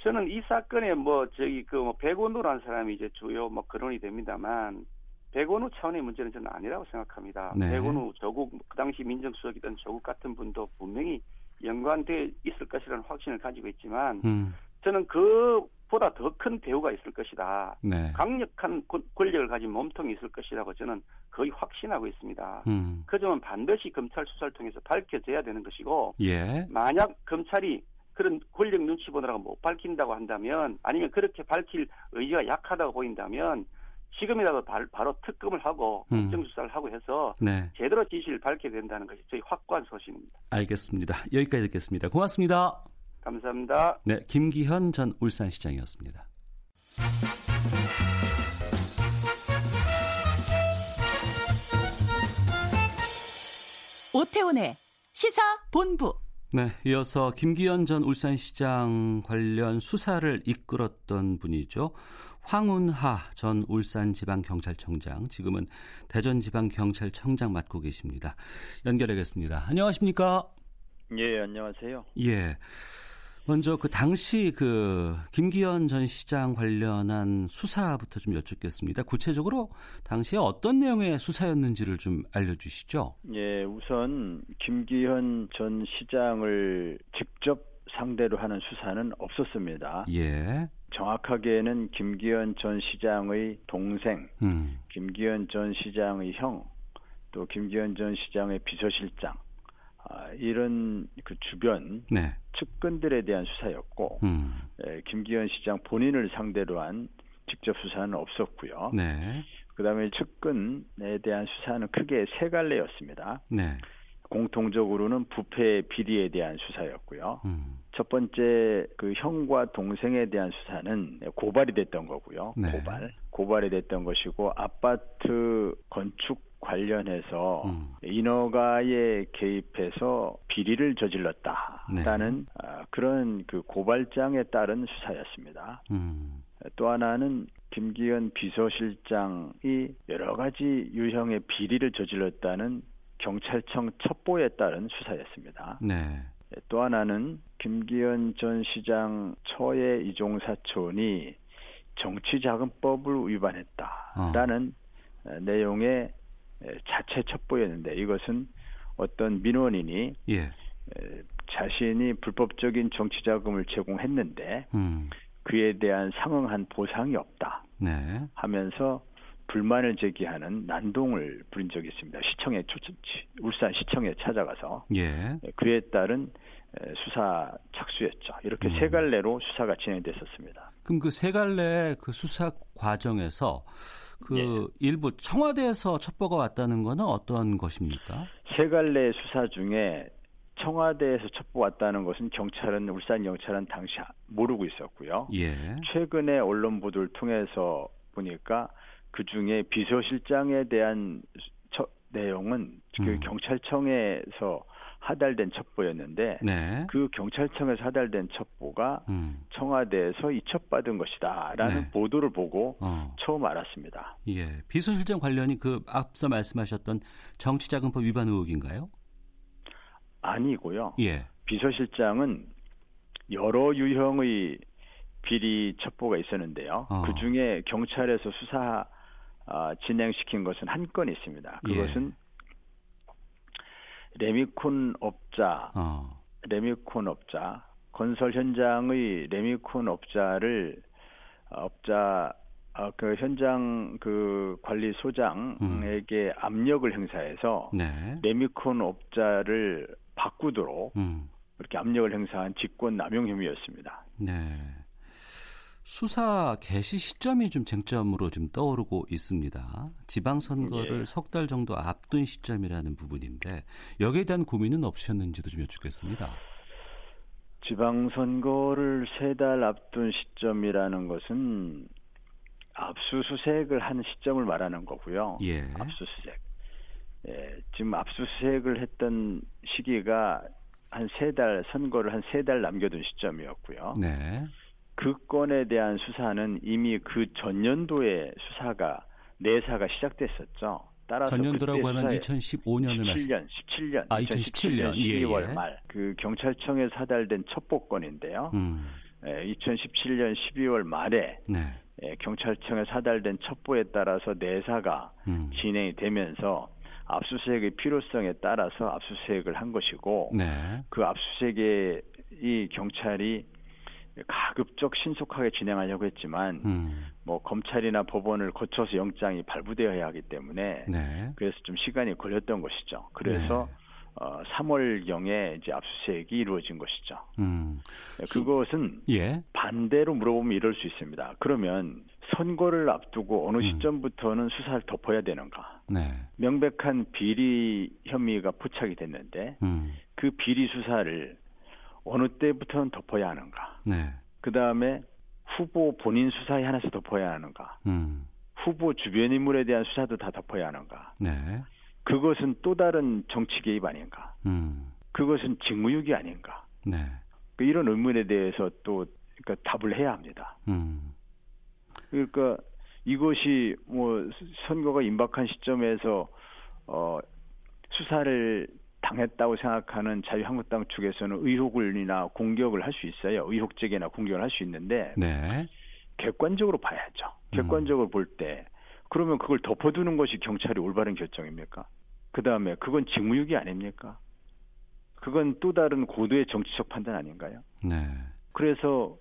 저는 0.00 0.28
이 0.28 0.40
사건에 0.42 0.94
뭐 0.94 1.26
저기 1.36 1.64
그뭐 1.64 1.92
백원우라는 1.96 2.60
사람이 2.64 2.94
이제 2.94 3.08
주요 3.14 3.48
뭐 3.48 3.64
거론이 3.64 3.98
됩니다만 3.98 4.84
백원우 5.32 5.70
차원의 5.74 6.02
문제는 6.02 6.32
저는 6.32 6.48
아니라고 6.52 6.84
생각합니다. 6.90 7.52
네. 7.56 7.70
백원우 7.70 8.12
조국 8.14 8.52
그 8.68 8.76
당시 8.76 9.02
민정수석이던 9.02 9.76
조국 9.78 10.02
같은 10.02 10.36
분도 10.36 10.68
분명히 10.78 11.20
연관돼 11.64 12.30
있을 12.44 12.66
것이라는 12.66 13.02
확신을 13.06 13.38
가지고 13.38 13.68
있지만 13.68 14.20
음. 14.24 14.54
저는 14.84 15.06
그 15.06 15.64
보다 15.92 16.08
더 16.14 16.32
큰 16.38 16.58
배우가 16.58 16.90
있을 16.90 17.12
것이다. 17.12 17.76
네. 17.82 18.10
강력한 18.14 18.82
권력을 19.14 19.46
가진 19.46 19.70
몸통이 19.70 20.14
있을 20.14 20.28
것이라고 20.30 20.72
저는 20.72 21.02
거의 21.30 21.50
확신하고 21.50 22.06
있습니다. 22.06 22.62
음. 22.66 23.04
그 23.06 23.18
점은 23.18 23.38
반드시 23.40 23.90
검찰 23.90 24.24
수사를 24.26 24.50
통해서 24.54 24.80
밝혀져야 24.80 25.42
되는 25.42 25.62
것이고 25.62 26.14
예. 26.22 26.66
만약 26.70 27.14
검찰이 27.26 27.82
그런 28.14 28.40
권력 28.52 28.80
눈치 28.82 29.10
보느라고 29.10 29.38
못 29.38 29.60
밝힌다고 29.60 30.14
한다면 30.14 30.78
아니면 30.82 31.10
그렇게 31.10 31.42
밝힐 31.42 31.86
의지가 32.12 32.46
약하다고 32.46 32.92
보인다면 32.94 33.66
지금이라도 34.18 34.64
바 34.64 35.02
로 35.02 35.14
특검을 35.26 35.58
하고 35.60 36.06
음. 36.12 36.22
국정 36.22 36.44
수사를 36.44 36.70
하고 36.70 36.88
해서 36.90 37.34
네. 37.40 37.70
제대로 37.76 38.02
지시를 38.08 38.40
밝혀야 38.40 38.72
된다는 38.72 39.06
것이 39.06 39.20
저희 39.30 39.42
확고한 39.44 39.84
소신입니다. 39.84 40.38
알겠습니다. 40.50 41.14
여기까지 41.34 41.64
듣겠습니다. 41.64 42.08
고맙습니다. 42.08 42.82
감사합니다. 43.22 43.98
네, 44.04 44.20
김기현 44.26 44.92
전 44.92 45.14
울산시장이었습니다. 45.20 46.26
오태훈의 54.14 54.76
시사 55.12 55.40
본부. 55.70 56.14
네, 56.52 56.68
이어서 56.84 57.30
김기현 57.30 57.86
전 57.86 58.02
울산시장 58.02 59.22
관련 59.24 59.80
수사를 59.80 60.42
이끌었던 60.44 61.38
분이죠. 61.38 61.94
황운하 62.42 63.30
전 63.34 63.64
울산지방경찰청장, 63.68 65.28
지금은 65.28 65.66
대전지방경찰청장 66.08 67.52
맡고 67.52 67.80
계십니다. 67.80 68.36
연결하겠습니다. 68.84 69.64
안녕하십니까? 69.68 70.46
예, 71.16 71.40
안녕하세요. 71.40 72.04
예. 72.20 72.58
먼저 73.46 73.76
그 73.76 73.88
당시 73.88 74.52
그 74.56 75.16
김기현 75.32 75.88
전 75.88 76.06
시장 76.06 76.54
관련한 76.54 77.48
수사부터 77.48 78.20
좀 78.20 78.34
여쭙겠습니다. 78.34 79.02
구체적으로 79.02 79.70
당시에 80.04 80.38
어떤 80.38 80.78
내용의 80.78 81.18
수사였는지를 81.18 81.98
좀 81.98 82.22
알려주시죠. 82.32 83.14
예, 83.34 83.64
우선 83.64 84.42
김기현 84.60 85.48
전 85.56 85.84
시장을 85.84 86.98
직접 87.18 87.72
상대로 87.96 88.38
하는 88.38 88.60
수사는 88.60 89.12
없었습니다. 89.18 90.06
예. 90.10 90.68
정확하게는 90.94 91.90
김기현 91.90 92.54
전 92.60 92.80
시장의 92.80 93.58
동생, 93.66 94.28
음. 94.42 94.78
김기현 94.92 95.48
전 95.50 95.72
시장의 95.74 96.34
형, 96.34 96.64
또 97.32 97.46
김기현 97.46 97.96
전 97.96 98.14
시장의 98.14 98.60
비서실장, 98.60 99.34
아, 100.08 100.30
이런 100.38 101.08
그 101.24 101.34
주변 101.50 102.04
네. 102.10 102.34
측근들에 102.58 103.22
대한 103.22 103.44
수사였고 103.44 104.20
음. 104.22 104.52
에, 104.84 105.02
김기현 105.06 105.48
시장 105.48 105.78
본인을 105.84 106.30
상대로 106.34 106.80
한 106.80 107.08
직접 107.48 107.76
수사는 107.78 108.14
없었고요. 108.14 108.92
네. 108.94 109.44
그다음에 109.74 110.10
측근에 110.10 111.18
대한 111.22 111.46
수사는 111.46 111.86
크게 111.88 112.26
세 112.38 112.50
갈래였습니다. 112.50 113.40
네. 113.48 113.78
공통적으로는 114.28 115.26
부패 115.26 115.82
비리에 115.82 116.28
대한 116.30 116.56
수사였고요. 116.58 117.40
음. 117.44 117.78
첫 117.94 118.08
번째 118.08 118.86
그 118.96 119.12
형과 119.16 119.66
동생에 119.66 120.26
대한 120.26 120.50
수사는 120.50 121.20
고발이 121.34 121.74
됐던 121.74 122.06
거고요. 122.06 122.54
네. 122.56 122.70
고발 122.72 123.12
고발이 123.30 123.68
됐던 123.70 124.04
것이고 124.04 124.52
아파트 124.56 125.74
건축 125.90 126.40
관련해서 126.62 127.64
음. 127.66 127.94
인허가에 128.02 129.26
개입해서 129.32 130.36
비리를 130.48 130.94
저질렀다라는 130.94 132.36
네. 132.38 132.44
아, 132.62 132.84
그런 132.90 133.44
그 133.46 133.62
고발장에 133.62 134.44
따른 134.44 134.86
수사였습니다. 134.86 135.82
음. 135.90 136.42
또 136.76 136.88
하나는 136.88 137.46
김기현 137.70 138.30
비서실장이 138.32 139.88
여러 140.08 140.36
가지 140.36 140.64
유형의 140.64 141.40
비리를 141.48 141.90
저질렀다는 141.92 142.82
경찰청 143.18 143.90
첩보에 144.02 144.50
따른 144.50 144.88
수사였습니다. 144.88 145.78
네. 145.82 146.20
또 146.68 146.82
하나는 146.82 147.40
김기현 147.58 148.34
전 148.38 148.62
시장 148.62 149.34
처의 149.44 150.06
이종 150.08 150.38
사촌이 150.40 151.34
정치자금법을 151.96 153.28
위반했다라는 153.28 154.74
어. 155.24 155.38
내용의 155.40 156.12
자체 156.88 157.22
첩보였는데 157.28 157.94
이것은 157.96 158.46
어떤 158.96 159.42
민원인이 159.42 160.14
예. 160.30 160.50
자신이 161.50 162.14
불법적인 162.14 162.90
정치 162.94 163.22
자금을 163.24 163.64
제공했는데 163.66 164.66
음. 164.74 165.10
그에 165.44 165.78
대한 165.78 166.10
상응한 166.22 166.66
보상이 166.68 167.16
없다 167.16 167.64
네. 167.78 168.20
하면서 168.34 169.02
불만을 169.48 169.96
제기하는 169.96 170.66
난동을 170.66 171.42
부린 171.50 171.68
적이 171.68 171.88
있습니다. 171.88 172.18
시청에 172.30 172.62
울산 173.40 173.72
시청에 173.74 174.14
찾아가서 174.20 174.86
예. 174.96 175.36
그에 175.56 175.80
따른 175.92 176.30
수사 177.04 177.52
착수였죠. 177.76 178.32
이렇게 178.44 178.68
음. 178.68 178.78
세 178.80 178.88
갈래로 178.88 179.40
수사가 179.40 179.74
진행됐었습니다. 179.76 180.70
그럼 180.84 181.00
그 181.00 181.10
세 181.10 181.30
갈래 181.32 181.94
그 182.00 182.12
수사 182.12 182.50
과정에서 182.78 183.62
그 184.22 184.38
예. 184.38 184.66
일부 184.80 185.12
청와대에서 185.16 185.98
첩보가 185.98 186.36
왔다는 186.36 186.82
것은 186.82 187.04
어떤 187.04 187.58
것입니까? 187.58 188.26
세 188.56 188.68
갈래 188.68 189.12
수사 189.12 189.46
중에 189.48 190.08
청와대에서 190.60 191.28
첩보 191.28 191.60
왔다는 191.60 192.04
것은 192.04 192.30
경찰은 192.30 192.88
울산 192.88 193.22
경찰은 193.22 193.66
당시 193.66 193.94
모르고 194.28 194.64
있었고요. 194.66 195.28
예. 195.34 195.54
최근에 195.92 196.38
언론 196.38 196.80
보도를 196.80 197.08
통해서 197.14 197.88
보니까 198.14 198.68
그 199.10 199.24
중에 199.24 199.62
비서실장에 199.70 200.64
대한 200.64 201.22
처, 201.72 201.86
내용은 202.10 202.80
그 202.96 203.02
음. 203.02 203.06
그 203.20 203.26
경찰청에서 203.26 204.64
하달된 205.02 205.50
첩보였는데 205.52 206.38
네. 206.42 206.86
그 206.88 207.08
경찰청에서 207.12 207.82
하달된 207.82 208.28
첩보가 208.34 209.04
음. 209.08 209.40
청와대에서 209.54 210.30
이첩받은 210.30 210.96
것이다라는 210.96 211.74
네. 211.82 211.90
보도를 211.90 212.30
보고 212.30 212.76
어. 212.80 213.12
처음 213.18 213.44
알았습니다. 213.44 214.16
예, 214.28 214.62
비서실장 214.68 215.18
관련이 215.18 215.58
그 215.58 215.80
앞서 215.88 216.28
말씀하셨던 216.28 217.00
정치자금법 217.38 218.04
위반 218.04 218.28
의혹인가요? 218.28 218.88
아니고요. 220.20 220.94
예. 221.00 221.26
비서실장은 221.46 222.46
여러 223.32 223.74
유형의 223.74 224.58
비리 225.22 225.76
첩보가 225.80 226.16
있었는데요. 226.18 226.86
어. 226.88 227.02
그 227.02 227.12
중에 227.20 227.62
경찰에서 227.66 228.30
수사 228.38 228.86
어, 229.46 229.72
진행시킨 229.86 230.44
것은 230.44 230.68
한 230.68 230.86
건 230.92 231.08
있습니다. 231.08 231.60
그것은 231.64 232.12
예. 232.12 232.21
레미콘 234.18 234.94
업자, 235.00 235.70
어. 235.74 236.20
레미콘 236.42 237.08
업자, 237.08 237.64
건설 237.92 238.32
현장의 238.32 239.28
레미콘 239.28 239.88
업자를 239.88 240.82
업자 241.50 242.32
어, 242.74 242.90
그 242.96 243.14
현장 243.16 243.98
그 244.00 244.56
관리 244.62 244.92
소장에게 244.96 246.28
음. 246.28 246.32
압력을 246.38 246.90
행사해서 246.90 247.70
네. 247.74 248.18
레미콘 248.22 248.80
업자를 248.80 249.88
바꾸도록 250.14 250.96
음. 250.96 251.28
그렇게 251.58 251.76
압력을 251.76 252.12
행사한 252.12 252.54
직권 252.58 252.96
남용 252.96 253.28
혐의였습니다. 253.28 254.04
네. 254.16 254.58
수사 255.84 256.56
개시 256.60 256.98
시점이 256.98 257.50
좀 257.50 257.64
쟁점으로 257.64 258.30
좀 258.30 258.48
떠오르고 258.48 259.06
있습니다. 259.10 259.90
지방선거를 260.06 261.00
예. 261.00 261.04
석달 261.04 261.46
정도 261.48 261.76
앞둔 261.76 262.24
시점이라는 262.24 262.94
부분인데 262.96 263.64
여기에 264.00 264.24
대한 264.24 264.44
고민은 264.44 264.84
없으셨는지도 264.84 265.50
좀 265.50 265.62
여쭙겠습니다. 265.62 266.30
지방선거를 267.66 269.06
세 269.18 269.34
달 269.34 269.62
앞둔 269.64 270.12
시점이라는 270.12 271.08
것은 271.08 271.88
압수수색을 272.74 273.80
한 273.80 274.02
시점을 274.02 274.44
말하는 274.44 274.84
거고요. 274.84 275.38
예. 275.42 275.60
압수수색. 275.74 276.40
예, 277.28 277.56
지금 277.76 277.94
압수수색을 277.94 278.80
했던 278.80 279.42
시기가 279.76 280.42
한 280.90 281.08
세 281.18 281.32
달, 281.32 281.64
선거를 281.72 282.12
한 282.12 282.22
세 282.32 282.42
달 282.42 282.60
남겨둔 282.62 283.02
시점이었고요. 283.02 283.94
네. 284.00 284.44
그 284.94 285.14
건에 285.26 285.64
대한 285.64 285.96
수사는 285.98 286.60
이미 286.62 286.98
그 286.98 287.26
전년도에 287.34 288.32
수사가 288.38 289.04
내사가 289.38 289.88
시작됐었죠. 289.88 290.80
따라서 291.06 291.36
전년도라고 291.36 291.88
하면 291.88 292.04
2015년을 292.18 293.14
17년, 293.14 293.46
17년, 293.48 294.06
아 294.08 294.20
2017년 294.20 294.94
12월 294.94 295.48
예, 295.48 295.52
말그 295.52 296.14
경찰청에 296.18 296.88
사달된 296.94 297.44
첩보건인데요. 297.50 298.50
음. 298.54 298.86
예, 299.26 299.52
2017년 299.54 300.34
12월 300.34 300.84
말에 300.84 301.38
네. 301.48 301.58
예, 302.02 302.14
경찰청에 302.20 302.84
사달된 302.86 303.38
첩보에 303.42 303.84
따라서 303.92 304.34
내사가 304.38 305.12
음. 305.28 305.50
진행이 305.60 305.96
되면서 305.96 306.68
압수수색의 307.04 307.72
필요성에 307.72 308.34
따라서 308.40 308.88
압수수색을 308.88 309.54
한 309.54 309.72
것이고 309.72 310.30
네. 310.34 310.44
그 310.88 311.04
압수수색에 311.04 312.00
이 312.40 312.68
경찰이 312.72 313.44
가급적 314.26 314.94
신속하게 314.96 315.50
진행하려고 315.50 316.04
했지만 316.04 316.60
음. 316.64 317.06
뭐 317.24 317.40
검찰이나 317.42 318.02
법원을 318.02 318.52
거쳐서 318.52 318.96
영장이 318.96 319.42
발부되어야 319.44 320.06
하기 320.08 320.22
때문에 320.22 320.84
네. 320.88 321.32
그래서 321.36 321.56
좀 321.62 321.76
시간이 321.76 322.18
걸렸던 322.18 322.60
것이죠. 322.60 323.08
그래서 323.12 323.68
네. 323.70 323.82
어, 324.16 324.42
3월 324.42 325.06
경에 325.06 325.58
이제 325.60 325.72
압수수색이 325.72 326.36
이루어진 326.36 326.78
것이죠. 326.78 327.18
음. 327.38 327.80
네, 328.18 328.26
그것은 328.30 329.00
예. 329.08 329.42
반대로 329.54 330.14
물어보면 330.14 330.52
이럴 330.52 330.74
수 330.74 330.86
있습니다. 330.86 331.36
그러면 331.38 332.04
선거를 332.36 332.90
앞두고 332.90 333.48
어느 333.48 333.58
음. 333.58 333.62
시점부터는 333.62 334.44
음. 334.44 334.48
수사를 334.50 334.82
덮어야 334.86 335.22
되는가? 335.22 335.80
네. 335.88 336.12
명백한 336.36 337.06
비리 337.12 337.90
혐의가 338.06 338.50
포착이 338.52 338.94
됐는데 338.96 339.56
음. 339.62 339.94
그 340.14 340.30
비리 340.30 340.68
수사를 340.68 341.36
어느 342.04 342.28
때부터는 342.28 342.90
덮어야 342.90 343.30
하는가? 343.30 343.80
네. 343.86 344.12
그 344.40 344.50
다음에 344.50 345.02
후보 345.56 345.96
본인 345.96 346.30
수사에 346.30 346.64
하나씩 346.64 346.90
덮어야 346.90 347.32
하는가? 347.32 347.78
음. 347.86 348.26
후보 348.56 348.94
주변 348.94 349.32
인물에 349.32 349.64
대한 349.64 349.84
수사도 349.84 350.16
다 350.16 350.30
덮어야 350.30 350.68
하는가? 350.68 351.14
네. 351.20 351.62
그것은 352.04 352.56
또 352.62 352.74
다른 352.74 353.24
정치 353.28 353.60
개입 353.62 353.84
아닌가? 353.84 354.34
음. 354.46 354.90
그것은 355.12 355.58
직무유기 355.66 356.14
아닌가? 356.14 356.64
네. 356.84 357.06
그 357.56 357.64
이런 357.64 357.88
의문에 357.88 358.24
대해서 358.24 358.70
또 358.82 359.06
그러니까 359.42 359.70
답을 359.70 359.96
해야 359.96 360.12
합니다. 360.12 360.56
음. 360.68 361.12
그러니까 362.10 362.56
이것이 363.04 363.76
뭐 363.86 364.28
선거가 364.66 365.02
임박한 365.02 365.46
시점에서 365.46 366.28
어 366.86 367.18
수사를 367.90 368.68
당했다고 369.02 369.56
생각하는 369.56 370.22
자유한국당 370.26 370.84
측에서는 370.94 371.38
의혹을이나 371.40 372.28
공격을 372.34 372.82
할 372.84 372.92
수 372.92 373.06
있어요. 373.06 373.44
의혹 373.50 373.76
제기나 373.76 374.08
공격을 374.08 374.40
할 374.40 374.50
수 374.50 374.62
있는데 374.62 375.12
네. 375.16 375.66
객관적으로 376.16 376.78
봐야죠. 376.78 377.26
객관적으로 377.50 378.08
음. 378.08 378.10
볼때 378.10 378.64
그러면 379.10 379.38
그걸 379.38 379.58
덮어두는 379.58 380.16
것이 380.16 380.38
경찰이 380.38 380.80
올바른 380.80 381.14
결정입니까? 381.14 381.86
그 382.30 382.42
다음에 382.42 382.76
그건 382.76 383.04
직무유기 383.06 383.56
아닙니까? 383.56 384.18
그건 385.16 385.56
또 385.60 385.72
다른 385.72 386.06
고도의 386.06 386.46
정치적 386.46 386.88
판단 386.88 387.14
아닌가요? 387.14 387.60
네. 387.84 388.08
그래서 388.52 389.16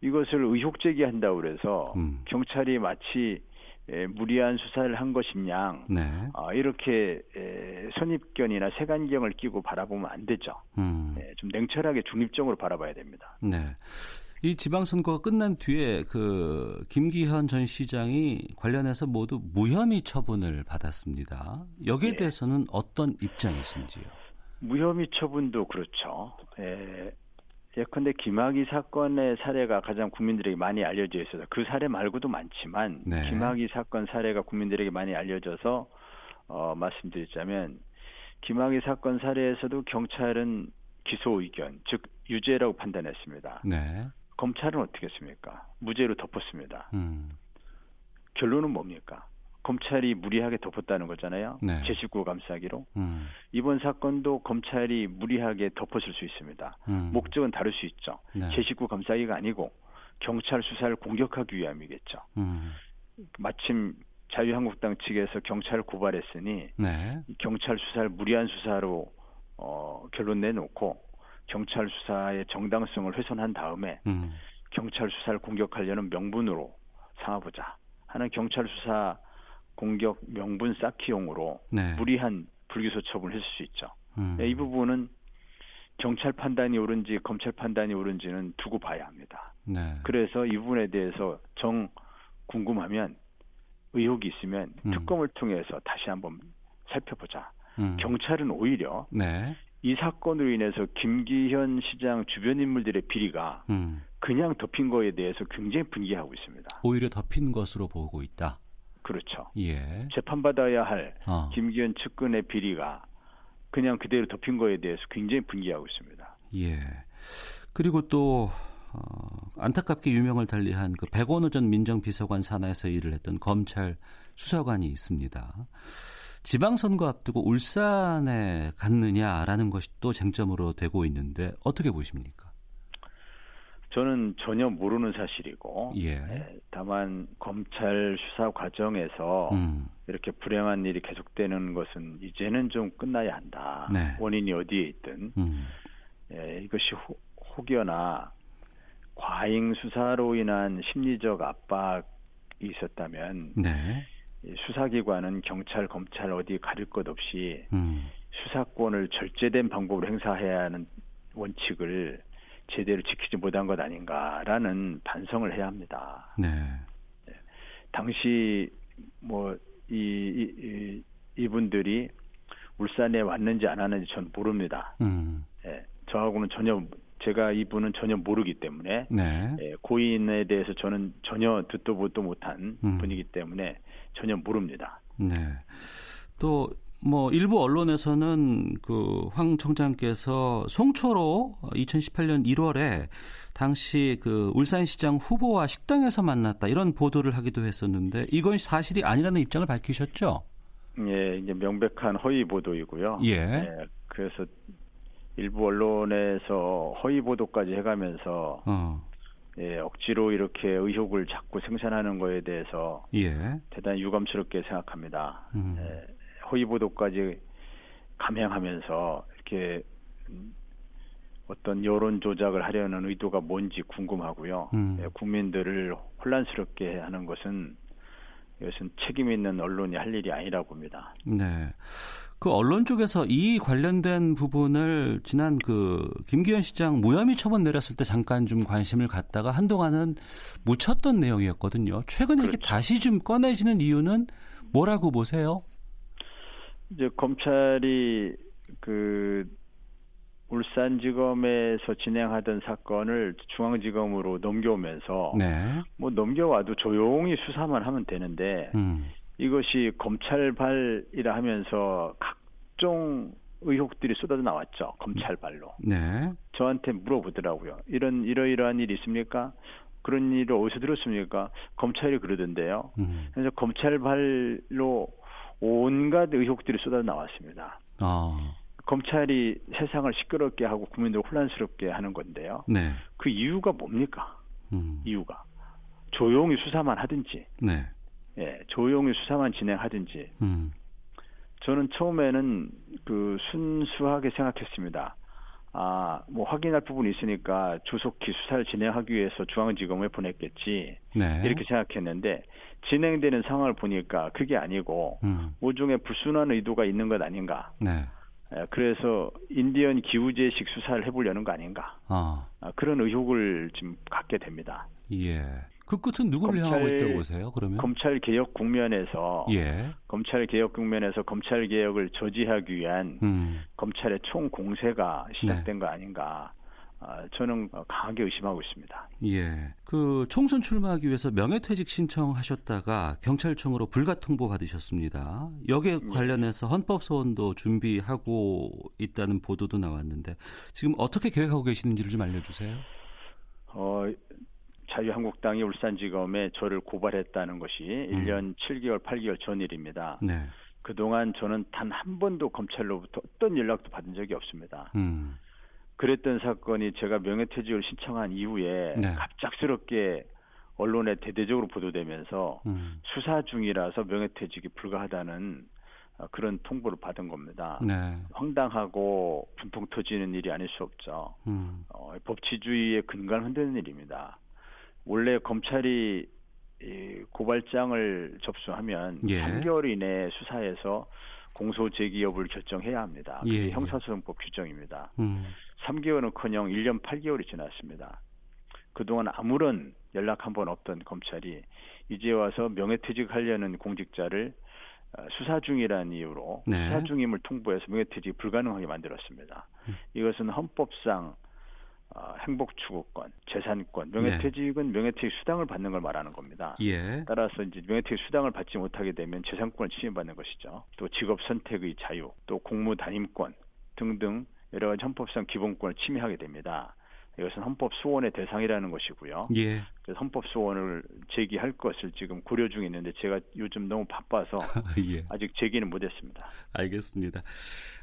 이것을 0.00 0.44
의혹 0.44 0.80
제기한다고 0.80 1.36
그래서 1.36 1.92
음. 1.96 2.22
경찰이 2.26 2.78
마치 2.78 3.42
에, 3.88 4.06
무리한 4.06 4.56
수사를 4.56 4.94
한 4.94 5.12
것이냐 5.12 5.84
네. 5.88 6.02
어, 6.34 6.52
이렇게 6.52 7.22
에, 7.36 7.88
선입견이나 7.98 8.70
색안경을 8.78 9.32
끼고 9.32 9.62
바라보면 9.62 10.10
안 10.10 10.26
되죠. 10.26 10.52
음. 10.78 11.14
에, 11.18 11.34
좀 11.36 11.48
냉철하게 11.52 12.02
중립적으로 12.10 12.56
바라봐야 12.56 12.94
됩니다. 12.94 13.38
네. 13.40 13.58
이 14.42 14.54
지방선거가 14.54 15.22
끝난 15.22 15.56
뒤에 15.56 16.04
그 16.04 16.84
김기현 16.88 17.48
전 17.48 17.64
시장이 17.64 18.40
관련해서 18.56 19.06
모두 19.06 19.40
무혐의 19.54 20.02
처분을 20.02 20.62
받았습니다. 20.64 21.64
여기에 21.86 22.10
네. 22.10 22.16
대해서는 22.16 22.66
어떤 22.70 23.14
입장이신지요? 23.22 24.04
무혐의 24.60 25.08
처분도 25.18 25.66
그렇죠. 25.68 26.36
에, 26.58 27.10
예컨대 27.76 28.12
김학의 28.12 28.66
사건의 28.66 29.36
사례가 29.42 29.80
가장 29.82 30.10
국민들에게 30.10 30.56
많이 30.56 30.82
알려져 30.84 31.20
있어서 31.20 31.44
그 31.50 31.64
사례 31.64 31.88
말고도 31.88 32.28
많지만 32.28 33.02
네. 33.04 33.28
김학의 33.28 33.68
사건 33.72 34.06
사례가 34.06 34.42
국민들에게 34.42 34.90
많이 34.90 35.14
알려져서 35.14 35.88
어, 36.48 36.74
말씀드리자면 36.74 37.78
김학의 38.42 38.80
사건 38.82 39.18
사례에서도 39.18 39.82
경찰은 39.82 40.68
기소 41.04 41.40
의견 41.40 41.80
즉 41.88 42.02
유죄라고 42.30 42.76
판단했습니다. 42.76 43.62
네. 43.64 44.06
검찰은 44.36 44.80
어떻게 44.80 45.06
했습니까? 45.06 45.66
무죄로 45.78 46.14
덮었습니다. 46.14 46.90
음. 46.94 47.30
결론은 48.34 48.70
뭡니까? 48.70 49.26
검찰이 49.66 50.14
무리하게 50.14 50.58
덮었다는 50.58 51.08
거잖아요. 51.08 51.58
네. 51.60 51.82
제19 51.82 52.22
감싸기로. 52.22 52.86
음. 52.96 53.26
이번 53.50 53.80
사건도 53.80 54.44
검찰이 54.44 55.08
무리하게 55.08 55.70
덮었을 55.74 56.12
수 56.12 56.24
있습니다. 56.24 56.78
음. 56.88 57.10
목적은 57.12 57.50
다를 57.50 57.72
수 57.72 57.84
있죠. 57.86 58.20
네. 58.32 58.48
제19 58.50 58.86
감싸기가 58.86 59.34
아니고 59.34 59.72
경찰 60.20 60.62
수사를 60.62 60.94
공격하기 60.94 61.56
위함이겠죠. 61.56 62.18
음. 62.36 62.74
마침 63.40 63.94
자유한국당 64.32 64.94
측에서 65.04 65.40
경찰을 65.40 65.82
고발했으니 65.82 66.68
네. 66.76 67.20
경찰 67.38 67.76
수사를 67.76 68.08
무리한 68.10 68.46
수사로 68.46 69.12
어, 69.56 70.06
결론 70.12 70.42
내놓고 70.42 70.96
경찰 71.46 71.88
수사의 71.88 72.44
정당성을 72.50 73.18
훼손한 73.18 73.52
다음에 73.52 73.98
음. 74.06 74.32
경찰 74.70 75.10
수사를 75.10 75.40
공격하려는 75.40 76.08
명분으로 76.10 76.72
삼아보자 77.24 77.76
하는 78.06 78.30
경찰 78.30 78.68
수사 78.68 79.18
공격 79.76 80.18
명분 80.26 80.74
쌓기용으로 80.80 81.60
네. 81.70 81.94
무리한 81.94 82.46
불기소 82.68 83.02
처분을 83.02 83.36
했을 83.36 83.46
수 83.56 83.62
있죠. 83.64 83.86
음. 84.18 84.36
네, 84.38 84.48
이 84.48 84.54
부분은 84.54 85.08
경찰 85.98 86.32
판단이 86.32 86.76
옳은지 86.78 87.18
검찰 87.22 87.52
판단이 87.52 87.94
옳은지는 87.94 88.54
두고 88.56 88.78
봐야 88.78 89.06
합니다. 89.06 89.54
네. 89.64 89.96
그래서 90.02 90.44
이 90.44 90.56
부분에 90.56 90.88
대해서 90.88 91.38
정 91.56 91.88
궁금하면 92.46 93.16
의혹이 93.92 94.28
있으면 94.28 94.72
음. 94.84 94.90
특검을 94.90 95.28
통해서 95.28 95.80
다시 95.84 96.10
한번 96.10 96.40
살펴보자. 96.90 97.50
음. 97.78 97.96
경찰은 97.98 98.50
오히려 98.50 99.06
네. 99.10 99.56
이 99.82 99.94
사건으로 99.94 100.50
인해서 100.50 100.86
김기현 101.00 101.80
시장 101.82 102.24
주변 102.26 102.60
인물들의 102.60 103.02
비리가 103.08 103.64
음. 103.70 104.02
그냥 104.18 104.54
덮인 104.56 104.90
거에 104.90 105.12
대해서 105.12 105.44
굉장히 105.50 105.84
분개하고 105.84 106.34
있습니다. 106.34 106.80
오히려 106.82 107.08
덮인 107.08 107.52
것으로 107.52 107.88
보고 107.88 108.22
있다. 108.22 108.58
그렇죠. 109.06 109.46
예. 109.56 110.08
재판받아야 110.12 110.82
할 110.82 111.14
어. 111.26 111.48
김기현 111.54 111.94
측근의 112.02 112.42
비리가 112.42 113.04
그냥 113.70 113.98
그대로 113.98 114.26
덮인 114.26 114.58
거에 114.58 114.78
대해서 114.78 115.00
굉장히 115.12 115.42
분개하고 115.42 115.86
있습니다. 115.86 116.38
예. 116.56 116.80
그리고 117.72 118.02
또 118.08 118.50
어, 118.92 119.50
안타깝게 119.58 120.10
유명을 120.10 120.46
달리한 120.46 120.94
그 120.98 121.06
백원호 121.06 121.50
전 121.50 121.70
민정비서관 121.70 122.42
산하에서 122.42 122.88
일을 122.88 123.12
했던 123.12 123.38
검찰 123.38 123.96
수사관이 124.34 124.86
있습니다. 124.86 125.54
지방선거 126.42 127.06
앞두고 127.06 127.48
울산에 127.48 128.72
갔느냐라는 128.76 129.70
것이 129.70 129.88
또 130.00 130.12
쟁점으로 130.12 130.72
되고 130.72 131.04
있는데 131.04 131.52
어떻게 131.62 131.92
보십니까? 131.92 132.45
저는 133.96 134.34
전혀 134.40 134.68
모르는 134.68 135.12
사실이고, 135.12 135.94
예. 135.96 136.18
네, 136.18 136.58
다만 136.70 137.26
검찰 137.38 138.18
수사 138.20 138.50
과정에서 138.50 139.48
음. 139.52 139.88
이렇게 140.06 140.32
불행한 140.32 140.84
일이 140.84 141.00
계속되는 141.00 141.72
것은 141.72 142.18
이제는 142.20 142.68
좀 142.68 142.90
끝나야 142.98 143.34
한다. 143.34 143.88
네. 143.90 144.14
원인이 144.20 144.52
어디에 144.52 144.82
있든 144.88 145.32
음. 145.38 145.66
예, 146.30 146.60
이것이 146.62 146.94
호, 146.94 147.16
혹여나 147.56 148.32
과잉 149.14 149.72
수사로 149.72 150.34
인한 150.34 150.82
심리적 150.92 151.40
압박이 151.40 152.02
있었다면 152.60 153.54
네. 153.56 154.04
수사기관은 154.66 155.40
경찰, 155.40 155.88
검찰 155.88 156.30
어디 156.32 156.58
가릴 156.58 156.84
것 156.84 157.08
없이 157.08 157.64
음. 157.72 158.10
수사권을 158.30 159.08
절제된 159.08 159.70
방법으로 159.70 160.06
행사해야 160.06 160.64
하는 160.64 160.86
원칙을 161.34 162.20
제대로 162.68 163.02
지키지 163.02 163.36
못한 163.36 163.66
것 163.66 163.78
아닌가라는 163.78 165.00
반성을 165.04 165.54
해야 165.54 165.66
합니다. 165.66 166.34
네. 166.38 166.48
네. 167.26 167.34
당시 167.92 168.70
뭐 169.20 169.56
이, 169.90 169.94
이, 169.96 171.02
이 171.36 171.48
분들이 171.48 172.08
울산에 172.78 173.20
왔는지 173.20 173.66
안 173.66 173.78
왔는지 173.78 174.12
전 174.12 174.30
모릅니다. 174.34 174.94
음. 175.00 175.44
예, 175.64 175.84
저하고는 176.10 176.48
전혀 176.52 176.82
제가 177.24 177.52
이분은 177.52 177.92
전혀 177.98 178.16
모르기 178.16 178.54
때문에 178.54 179.06
네. 179.10 179.56
예, 179.60 179.74
고인에 179.80 180.44
대해서 180.44 180.72
저는 180.74 181.14
전혀 181.22 181.64
듣도 181.70 181.96
보도 181.96 182.22
못한 182.22 182.78
음. 182.84 182.98
분이기 182.98 183.24
때문에 183.24 183.78
전혀 184.14 184.36
모릅니다. 184.36 185.00
네. 185.18 185.34
또 186.38 186.70
뭐 187.00 187.30
일부 187.30 187.62
언론에서는 187.62 188.74
그 188.82 189.26
황 189.36 189.56
청장께서 189.58 190.66
송초로 190.68 191.56
2018년 191.62 192.46
1월에 192.46 193.08
당시 193.52 194.18
그 194.20 194.50
울산시장 194.54 195.16
후보와 195.16 195.66
식당에서 195.66 196.22
만났다 196.22 196.68
이런 196.68 196.94
보도를 196.94 197.36
하기도 197.36 197.64
했었는데 197.64 198.26
이건 198.30 198.58
사실이 198.58 199.04
아니라는 199.04 199.40
입장을 199.42 199.66
밝히셨죠? 199.66 200.42
예, 201.06 201.38
이제 201.38 201.52
명백한 201.52 202.16
허위 202.16 202.44
보도이고요. 202.44 203.20
예. 203.24 203.32
예 203.32 203.86
그래서 204.08 204.46
일부 205.36 205.66
언론에서 205.66 206.94
허위 207.02 207.20
보도까지 207.20 207.72
해가면서 207.74 208.62
어. 208.64 209.02
예, 209.58 209.78
억지로 209.78 210.32
이렇게 210.32 210.68
의혹을 210.68 211.26
자꾸 211.26 211.60
생산하는 211.60 212.18
거에 212.18 212.40
대해서 212.40 213.04
예. 213.14 213.60
대단히 213.70 214.02
유감스럽게 214.02 214.62
생각합니다. 214.62 215.48
음. 215.54 215.76
예, 215.78 216.15
허위 216.50 216.64
보도까지 216.64 217.38
감행하면서 218.18 219.26
이렇게 219.34 219.82
어떤 221.48 221.84
여론 221.84 222.20
조작을 222.20 222.64
하려는 222.64 223.06
의도가 223.06 223.40
뭔지 223.40 223.82
궁금하고요. 223.82 224.70
음. 224.74 224.98
예, 225.00 225.06
국민들을 225.12 225.94
혼란스럽게 226.24 226.98
하는 226.98 227.24
것은 227.24 227.76
이것은 228.60 228.90
책임 229.06 229.30
있는 229.30 229.60
언론이 229.60 229.96
할 229.96 230.14
일이 230.14 230.32
아니라고 230.32 230.68
봅니다. 230.68 231.14
네. 231.24 231.68
그 232.38 232.50
언론 232.50 232.84
쪽에서 232.84 233.24
이 233.26 233.58
관련된 233.58 234.34
부분을 234.34 235.20
지난 235.24 235.58
그 235.58 236.08
김기현 236.26 236.62
시장 236.62 237.00
무혐의 237.00 237.36
처분 237.36 237.62
내렸을 237.62 237.96
때 237.96 238.04
잠깐 238.04 238.46
좀 238.46 238.62
관심을 238.64 239.08
갖다가 239.08 239.50
한동안은 239.50 240.16
묻혔던 240.64 241.20
내용이었거든요. 241.20 242.02
최근에 242.06 242.42
그렇죠. 242.42 242.50
이렇게 242.50 242.66
다시 242.66 243.00
좀 243.00 243.18
꺼내지는 243.20 243.80
이유는 243.80 244.26
뭐라고 244.72 245.10
보세요? 245.10 245.60
이제 246.90 247.08
검찰이 247.16 248.36
그 248.80 249.46
울산지검에서 250.48 251.94
진행하던 251.94 252.60
사건을 252.64 253.34
중앙지검으로 253.56 254.38
넘겨오면서 254.38 255.34
네. 255.36 255.82
뭐 255.98 256.10
넘겨와도 256.10 256.76
조용히 256.76 257.36
수사만 257.46 257.82
하면 257.86 258.04
되는데 258.04 258.70
음. 258.74 259.10
이것이 259.38 259.92
검찰발이라 259.98 261.34
하면서 261.34 262.14
각종 262.18 263.32
의혹들이 263.62 264.14
쏟아져 264.16 264.42
나왔죠. 264.42 264.92
검찰발로. 264.98 265.74
네. 265.80 266.30
저한테 266.52 266.92
물어보더라고요. 266.92 267.78
이런 267.88 268.24
이러이러한 268.24 268.78
일이 268.78 268.94
있습니까? 268.94 269.52
그런 270.02 270.30
일을 270.30 270.54
어디서 270.54 270.78
들었습니까? 270.78 271.50
검찰이 271.74 272.18
그러던데요. 272.18 272.92
음. 272.98 273.28
그래서 273.32 273.50
검찰발로 273.50 275.08
온갖 275.60 276.32
의혹들이 276.32 276.78
쏟아져 276.78 277.02
나왔습니다. 277.02 277.80
아. 277.98 278.54
검찰이 278.86 279.58
세상을 279.78 280.12
시끄럽게 280.14 280.64
하고 280.64 280.86
국민들 280.86 281.20
혼란스럽게 281.20 281.90
하는 281.90 282.12
건데요. 282.12 282.64
네. 282.68 282.92
그 283.16 283.28
이유가 283.28 283.72
뭡니까? 283.72 284.36
음. 284.72 285.02
이유가 285.04 285.42
조용히 286.12 286.56
수사만 286.64 286.98
하든지 286.98 287.46
네. 287.62 287.84
예, 288.38 288.60
조용히 288.68 289.12
수사만 289.14 289.52
진행하든지. 289.52 290.30
음. 290.42 290.72
저는 291.64 291.88
처음에는 291.94 292.70
그 293.04 293.38
순수하게 293.50 294.30
생각했습니다. 294.30 295.16
아, 295.78 296.22
뭐 296.28 296.48
확인할 296.48 296.80
부분이 296.80 297.10
있으니까 297.10 297.78
조속히 297.84 298.32
수사를 298.32 298.64
진행하기 298.64 299.12
위해서 299.12 299.44
중앙지검에 299.44 300.08
보냈겠지. 300.08 300.96
네. 301.14 301.42
이렇게 301.44 301.64
생각했는데 301.64 302.44
진행되는 302.88 303.42
상황을 303.42 303.74
보니까 303.74 304.30
그게 304.32 304.56
아니고 304.56 305.18
음. 305.22 305.54
모종의 305.60 305.98
불순한 305.98 306.50
의도가 306.50 306.86
있는 306.86 307.08
것 307.08 307.20
아닌가. 307.20 307.72
네. 307.78 307.90
예, 308.54 308.64
그래서 308.70 309.30
인디언 309.50 310.00
기우제식 310.00 310.66
수사를 310.68 311.04
해보려는 311.06 311.44
거 311.44 311.52
아닌가. 311.52 311.98
아. 312.08 312.46
아. 312.60 312.72
그런 312.74 313.00
의혹을 313.02 313.70
지금 313.74 313.96
갖게 314.10 314.38
됩니다. 314.38 314.86
예. 315.12 315.42
그 315.86 315.98
끝은 315.98 316.30
누구를 316.30 316.60
검찰, 316.60 316.80
향하고 316.80 316.94
있다고 316.94 317.14
보세요? 317.14 317.50
그러면 317.52 317.78
검찰 317.78 318.18
개혁 318.18 318.52
국면에서 318.54 319.46
예. 319.52 319.94
검찰 320.08 320.46
개혁 320.46 320.72
국면에서 320.72 321.22
검찰 321.22 321.68
개혁을 321.68 322.10
저지하기 322.18 322.74
위한 322.74 323.18
음. 323.22 323.60
검찰의 323.76 324.18
총 324.24 324.50
공세가 324.50 325.26
시작된 325.40 325.78
네. 325.78 325.78
거 325.78 325.86
아닌가? 325.86 326.52
아, 326.98 327.22
저는 327.36 327.68
강하게 327.86 328.24
의심하고 328.24 328.60
있습니다. 328.62 329.08
예. 329.26 329.74
그 329.84 330.26
총선 330.28 330.60
출마하기 330.60 331.06
위해서 331.06 331.30
명예퇴직 331.30 331.88
신청하셨다가 331.88 333.18
경찰청으로 333.22 333.86
불가 333.86 334.14
통보 334.14 334.48
받으셨습니다. 334.48 335.50
여기에 335.68 336.00
예. 336.02 336.08
관련해서 336.08 336.66
헌법 336.66 337.04
소원도 337.04 337.54
준비하고 337.54 338.72
있다는 338.98 339.40
보도도 339.40 339.78
나왔는데 339.78 340.34
지금 340.72 340.94
어떻게 340.98 341.30
계획하고 341.30 341.62
계시는지를 341.62 342.10
좀 342.10 342.22
알려주세요. 342.22 342.74
어, 343.68 344.06
자유한국당이 344.96 345.62
울산지검에 345.62 346.50
저를 346.54 346.80
고발했다는 346.80 347.58
것이 347.58 348.08
음. 348.10 348.24
1년 348.24 348.54
7개월, 348.56 349.02
8개월 349.02 349.38
전 349.40 349.60
일입니다. 349.60 350.18
네. 350.22 350.46
그동안 350.82 351.32
저는 351.36 351.64
단 351.72 351.90
한 351.92 352.18
번도 352.18 352.48
검찰로부터 352.50 353.20
어떤 353.24 353.58
연락도 353.58 353.90
받은 353.90 354.14
적이 354.14 354.34
없습니다. 354.34 354.90
음. 354.94 355.36
그랬던 355.96 356.40
사건이 356.40 356.92
제가 356.92 357.18
명예퇴직을 357.18 357.82
신청한 357.82 358.32
이후에 358.32 358.94
네. 358.96 359.14
갑작스럽게 359.14 360.24
언론에 360.76 361.16
대대적으로 361.16 361.66
보도되면서 361.68 362.60
음. 362.66 363.00
수사 363.14 363.42
중이라서 363.42 364.04
명예퇴직이 364.04 364.68
불가하다는 364.68 365.66
어, 366.18 366.26
그런 366.30 366.58
통보를 366.62 366.98
받은 367.00 367.28
겁니다. 367.28 367.78
네. 367.82 368.16
황당하고 368.32 369.48
분통 369.56 369.86
터지는 369.90 370.34
일이 370.34 370.50
아닐 370.50 370.68
수 370.68 370.82
없죠. 370.82 371.34
음. 371.46 371.84
어, 371.88 372.14
법치주의의 372.24 373.02
근간을 373.02 373.44
흔드는 373.46 373.76
일입니다. 373.76 374.38
원래 375.06 375.38
검찰이 375.38 376.26
이 376.82 377.22
고발장을 377.30 378.38
접수하면 378.42 379.18
예. 379.28 379.40
3개월 379.42 379.90
이내 379.90 380.28
수사해서 380.38 381.06
공소 381.54 381.88
제기 381.88 382.22
여부를 382.22 382.48
결정해야 382.48 383.00
합니다. 383.00 383.40
그게 383.42 383.66
예. 383.66 383.70
형사소송법 383.70 384.36
규정입니다. 384.38 385.10
음. 385.18 385.46
3개월은커녕 385.86 386.70
1년 386.70 387.00
8개월이 387.02 387.48
지났습니다. 387.48 388.20
그동안 388.92 389.28
아무런 389.32 389.94
연락 390.14 390.44
한 390.44 390.52
번 390.52 390.68
없던 390.68 391.00
검찰이 391.04 391.62
이제 392.08 392.32
와서 392.32 392.68
명예퇴직하려는 392.68 393.78
공직자를 393.78 394.52
어, 395.18 395.26
수사 395.38 395.60
중이라는 395.60 396.12
이유로 396.12 396.64
네. 396.66 396.84
수사 396.88 397.02
중임을 397.04 397.38
통보해서 397.42 397.84
명예퇴직 397.88 398.36
불가능하게 398.38 398.86
만들었습니다. 398.86 399.66
음. 399.88 399.94
이것은 400.14 400.50
헌법상 400.50 401.36
어, 402.16 402.34
행복 402.48 402.74
추구권, 402.78 403.30
재산권, 403.50 404.10
명예퇴직은 404.10 404.86
네. 404.86 404.98
명예퇴직 404.98 405.30
수당을 405.40 405.66
받는 405.66 405.92
걸 405.92 406.00
말하는 406.00 406.32
겁니다. 406.32 406.74
예. 406.80 407.22
따라서 407.26 407.62
이제 407.62 407.82
명예퇴직 407.86 408.18
수당을 408.24 408.52
받지 408.52 408.78
못하게 408.78 409.12
되면 409.12 409.42
재산권을 409.46 409.90
침해받는 409.90 410.34
것이죠. 410.34 410.84
또 410.96 411.08
직업 411.08 411.42
선택의 411.42 411.96
자유, 412.00 412.32
또 412.46 412.58
공무 412.58 412.96
단임권 412.96 413.54
등등 413.96 414.46
여러 414.72 414.88
가지 414.88 415.02
헌법상 415.02 415.44
기본권을 415.46 415.94
침해하게 416.06 416.36
됩니다. 416.36 416.95
이것은 417.38 417.62
헌법 417.62 417.92
소원의 418.02 418.30
대상이라는 418.32 418.90
것이고요. 418.90 419.48
예. 419.56 419.82
그래서 420.02 420.18
헌법 420.20 420.46
소원을 420.46 421.02
제기할 421.34 421.72
것을 421.72 422.12
지금 422.12 422.40
고려 422.42 422.68
중에 422.68 422.86
있는데 422.86 423.12
제가 423.20 423.40
요즘 423.56 423.88
너무 423.88 424.06
바빠서 424.08 424.58
예. 425.12 425.24
아직 425.28 425.52
제기는 425.56 425.88
못했습니다. 425.90 426.48
알겠습니다. 426.72 427.42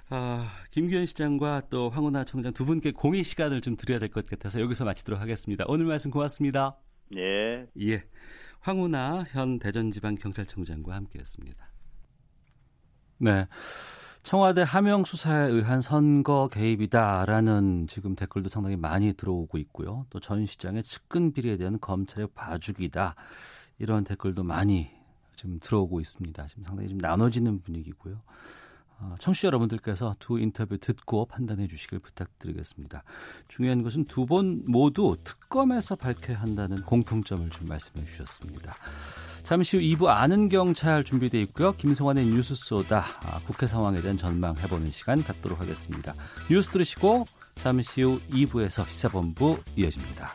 아, 0.10 0.46
김규현 0.72 1.06
시장과 1.08 1.64
또 1.72 1.90
황운하 1.90 2.24
총장 2.26 2.54
두 2.54 2.66
분께 2.66 2.92
공의 2.92 3.24
시간을 3.24 3.62
좀 3.62 3.76
드려야 3.76 4.00
될 4.00 4.10
것 4.10 4.28
같아서 4.28 4.62
여기서 4.62 4.86
마치도록 4.86 5.20
하겠습니다. 5.20 5.66
오늘 5.68 5.86
말씀 5.86 6.12
고맙습니다. 6.12 6.78
예. 7.16 7.66
예. 7.82 8.04
황운하 8.60 9.24
현 9.30 9.58
대전지방경찰청장과 9.60 10.94
함께했습니다. 10.94 11.68
네. 13.20 13.48
청와대 14.24 14.62
하명 14.62 15.04
수사에 15.04 15.50
의한 15.50 15.82
선거 15.82 16.48
개입이다라는 16.48 17.88
지금 17.90 18.16
댓글도 18.16 18.48
상당히 18.48 18.78
많이 18.78 19.14
들어오고 19.14 19.58
있고요. 19.58 20.06
또 20.10 20.20
전 20.20 20.46
시장의 20.46 20.84
측근 20.84 21.34
비리에 21.34 21.58
대한 21.58 21.78
검찰의 21.80 22.30
봐주기다 22.34 23.16
이런 23.80 24.06
댓글도 24.06 24.44
많이 24.44 24.90
지금 25.36 25.60
들어오고 25.60 26.00
있습니다. 26.00 26.48
지금 26.48 26.64
상당히 26.64 26.88
좀 26.88 26.98
나눠지는 27.00 27.62
분위기고요. 27.64 28.22
어, 29.04 29.16
청취자 29.20 29.48
여러분들께서 29.48 30.16
두 30.20 30.40
인터뷰 30.40 30.78
듣고 30.78 31.26
판단해 31.26 31.68
주시길 31.68 32.00
부탁드리겠습니다. 32.00 33.04
중요한 33.50 33.84
것은 33.84 34.06
두 34.06 34.24
번 34.26 34.64
모두 34.66 35.18
특검에서 35.26 35.96
밝혀야 35.98 36.40
한다는 36.40 36.78
공통점을 36.84 37.50
좀 37.50 37.68
말씀해 37.68 38.06
주셨습니다. 38.06 38.74
잠시 39.44 39.76
후 39.76 39.84
2부 39.84 40.08
아는 40.08 40.48
경찰 40.48 41.04
준비되어 41.04 41.42
있고요. 41.42 41.74
김성환의 41.74 42.26
뉴스 42.28 42.56
쏘다 42.56 43.06
아, 43.24 43.40
국회 43.46 43.68
상황에 43.68 44.00
대한 44.02 44.16
전망해보는 44.16 44.88
시간 44.88 45.22
갖도록 45.22 45.60
하겠습니다. 45.60 46.14
뉴스 46.50 46.70
들으시고 46.70 47.26
잠시 47.56 48.02
후 48.02 48.22
2부에서 48.32 48.88
시사본부 48.88 49.60
이어집니다. 49.76 50.30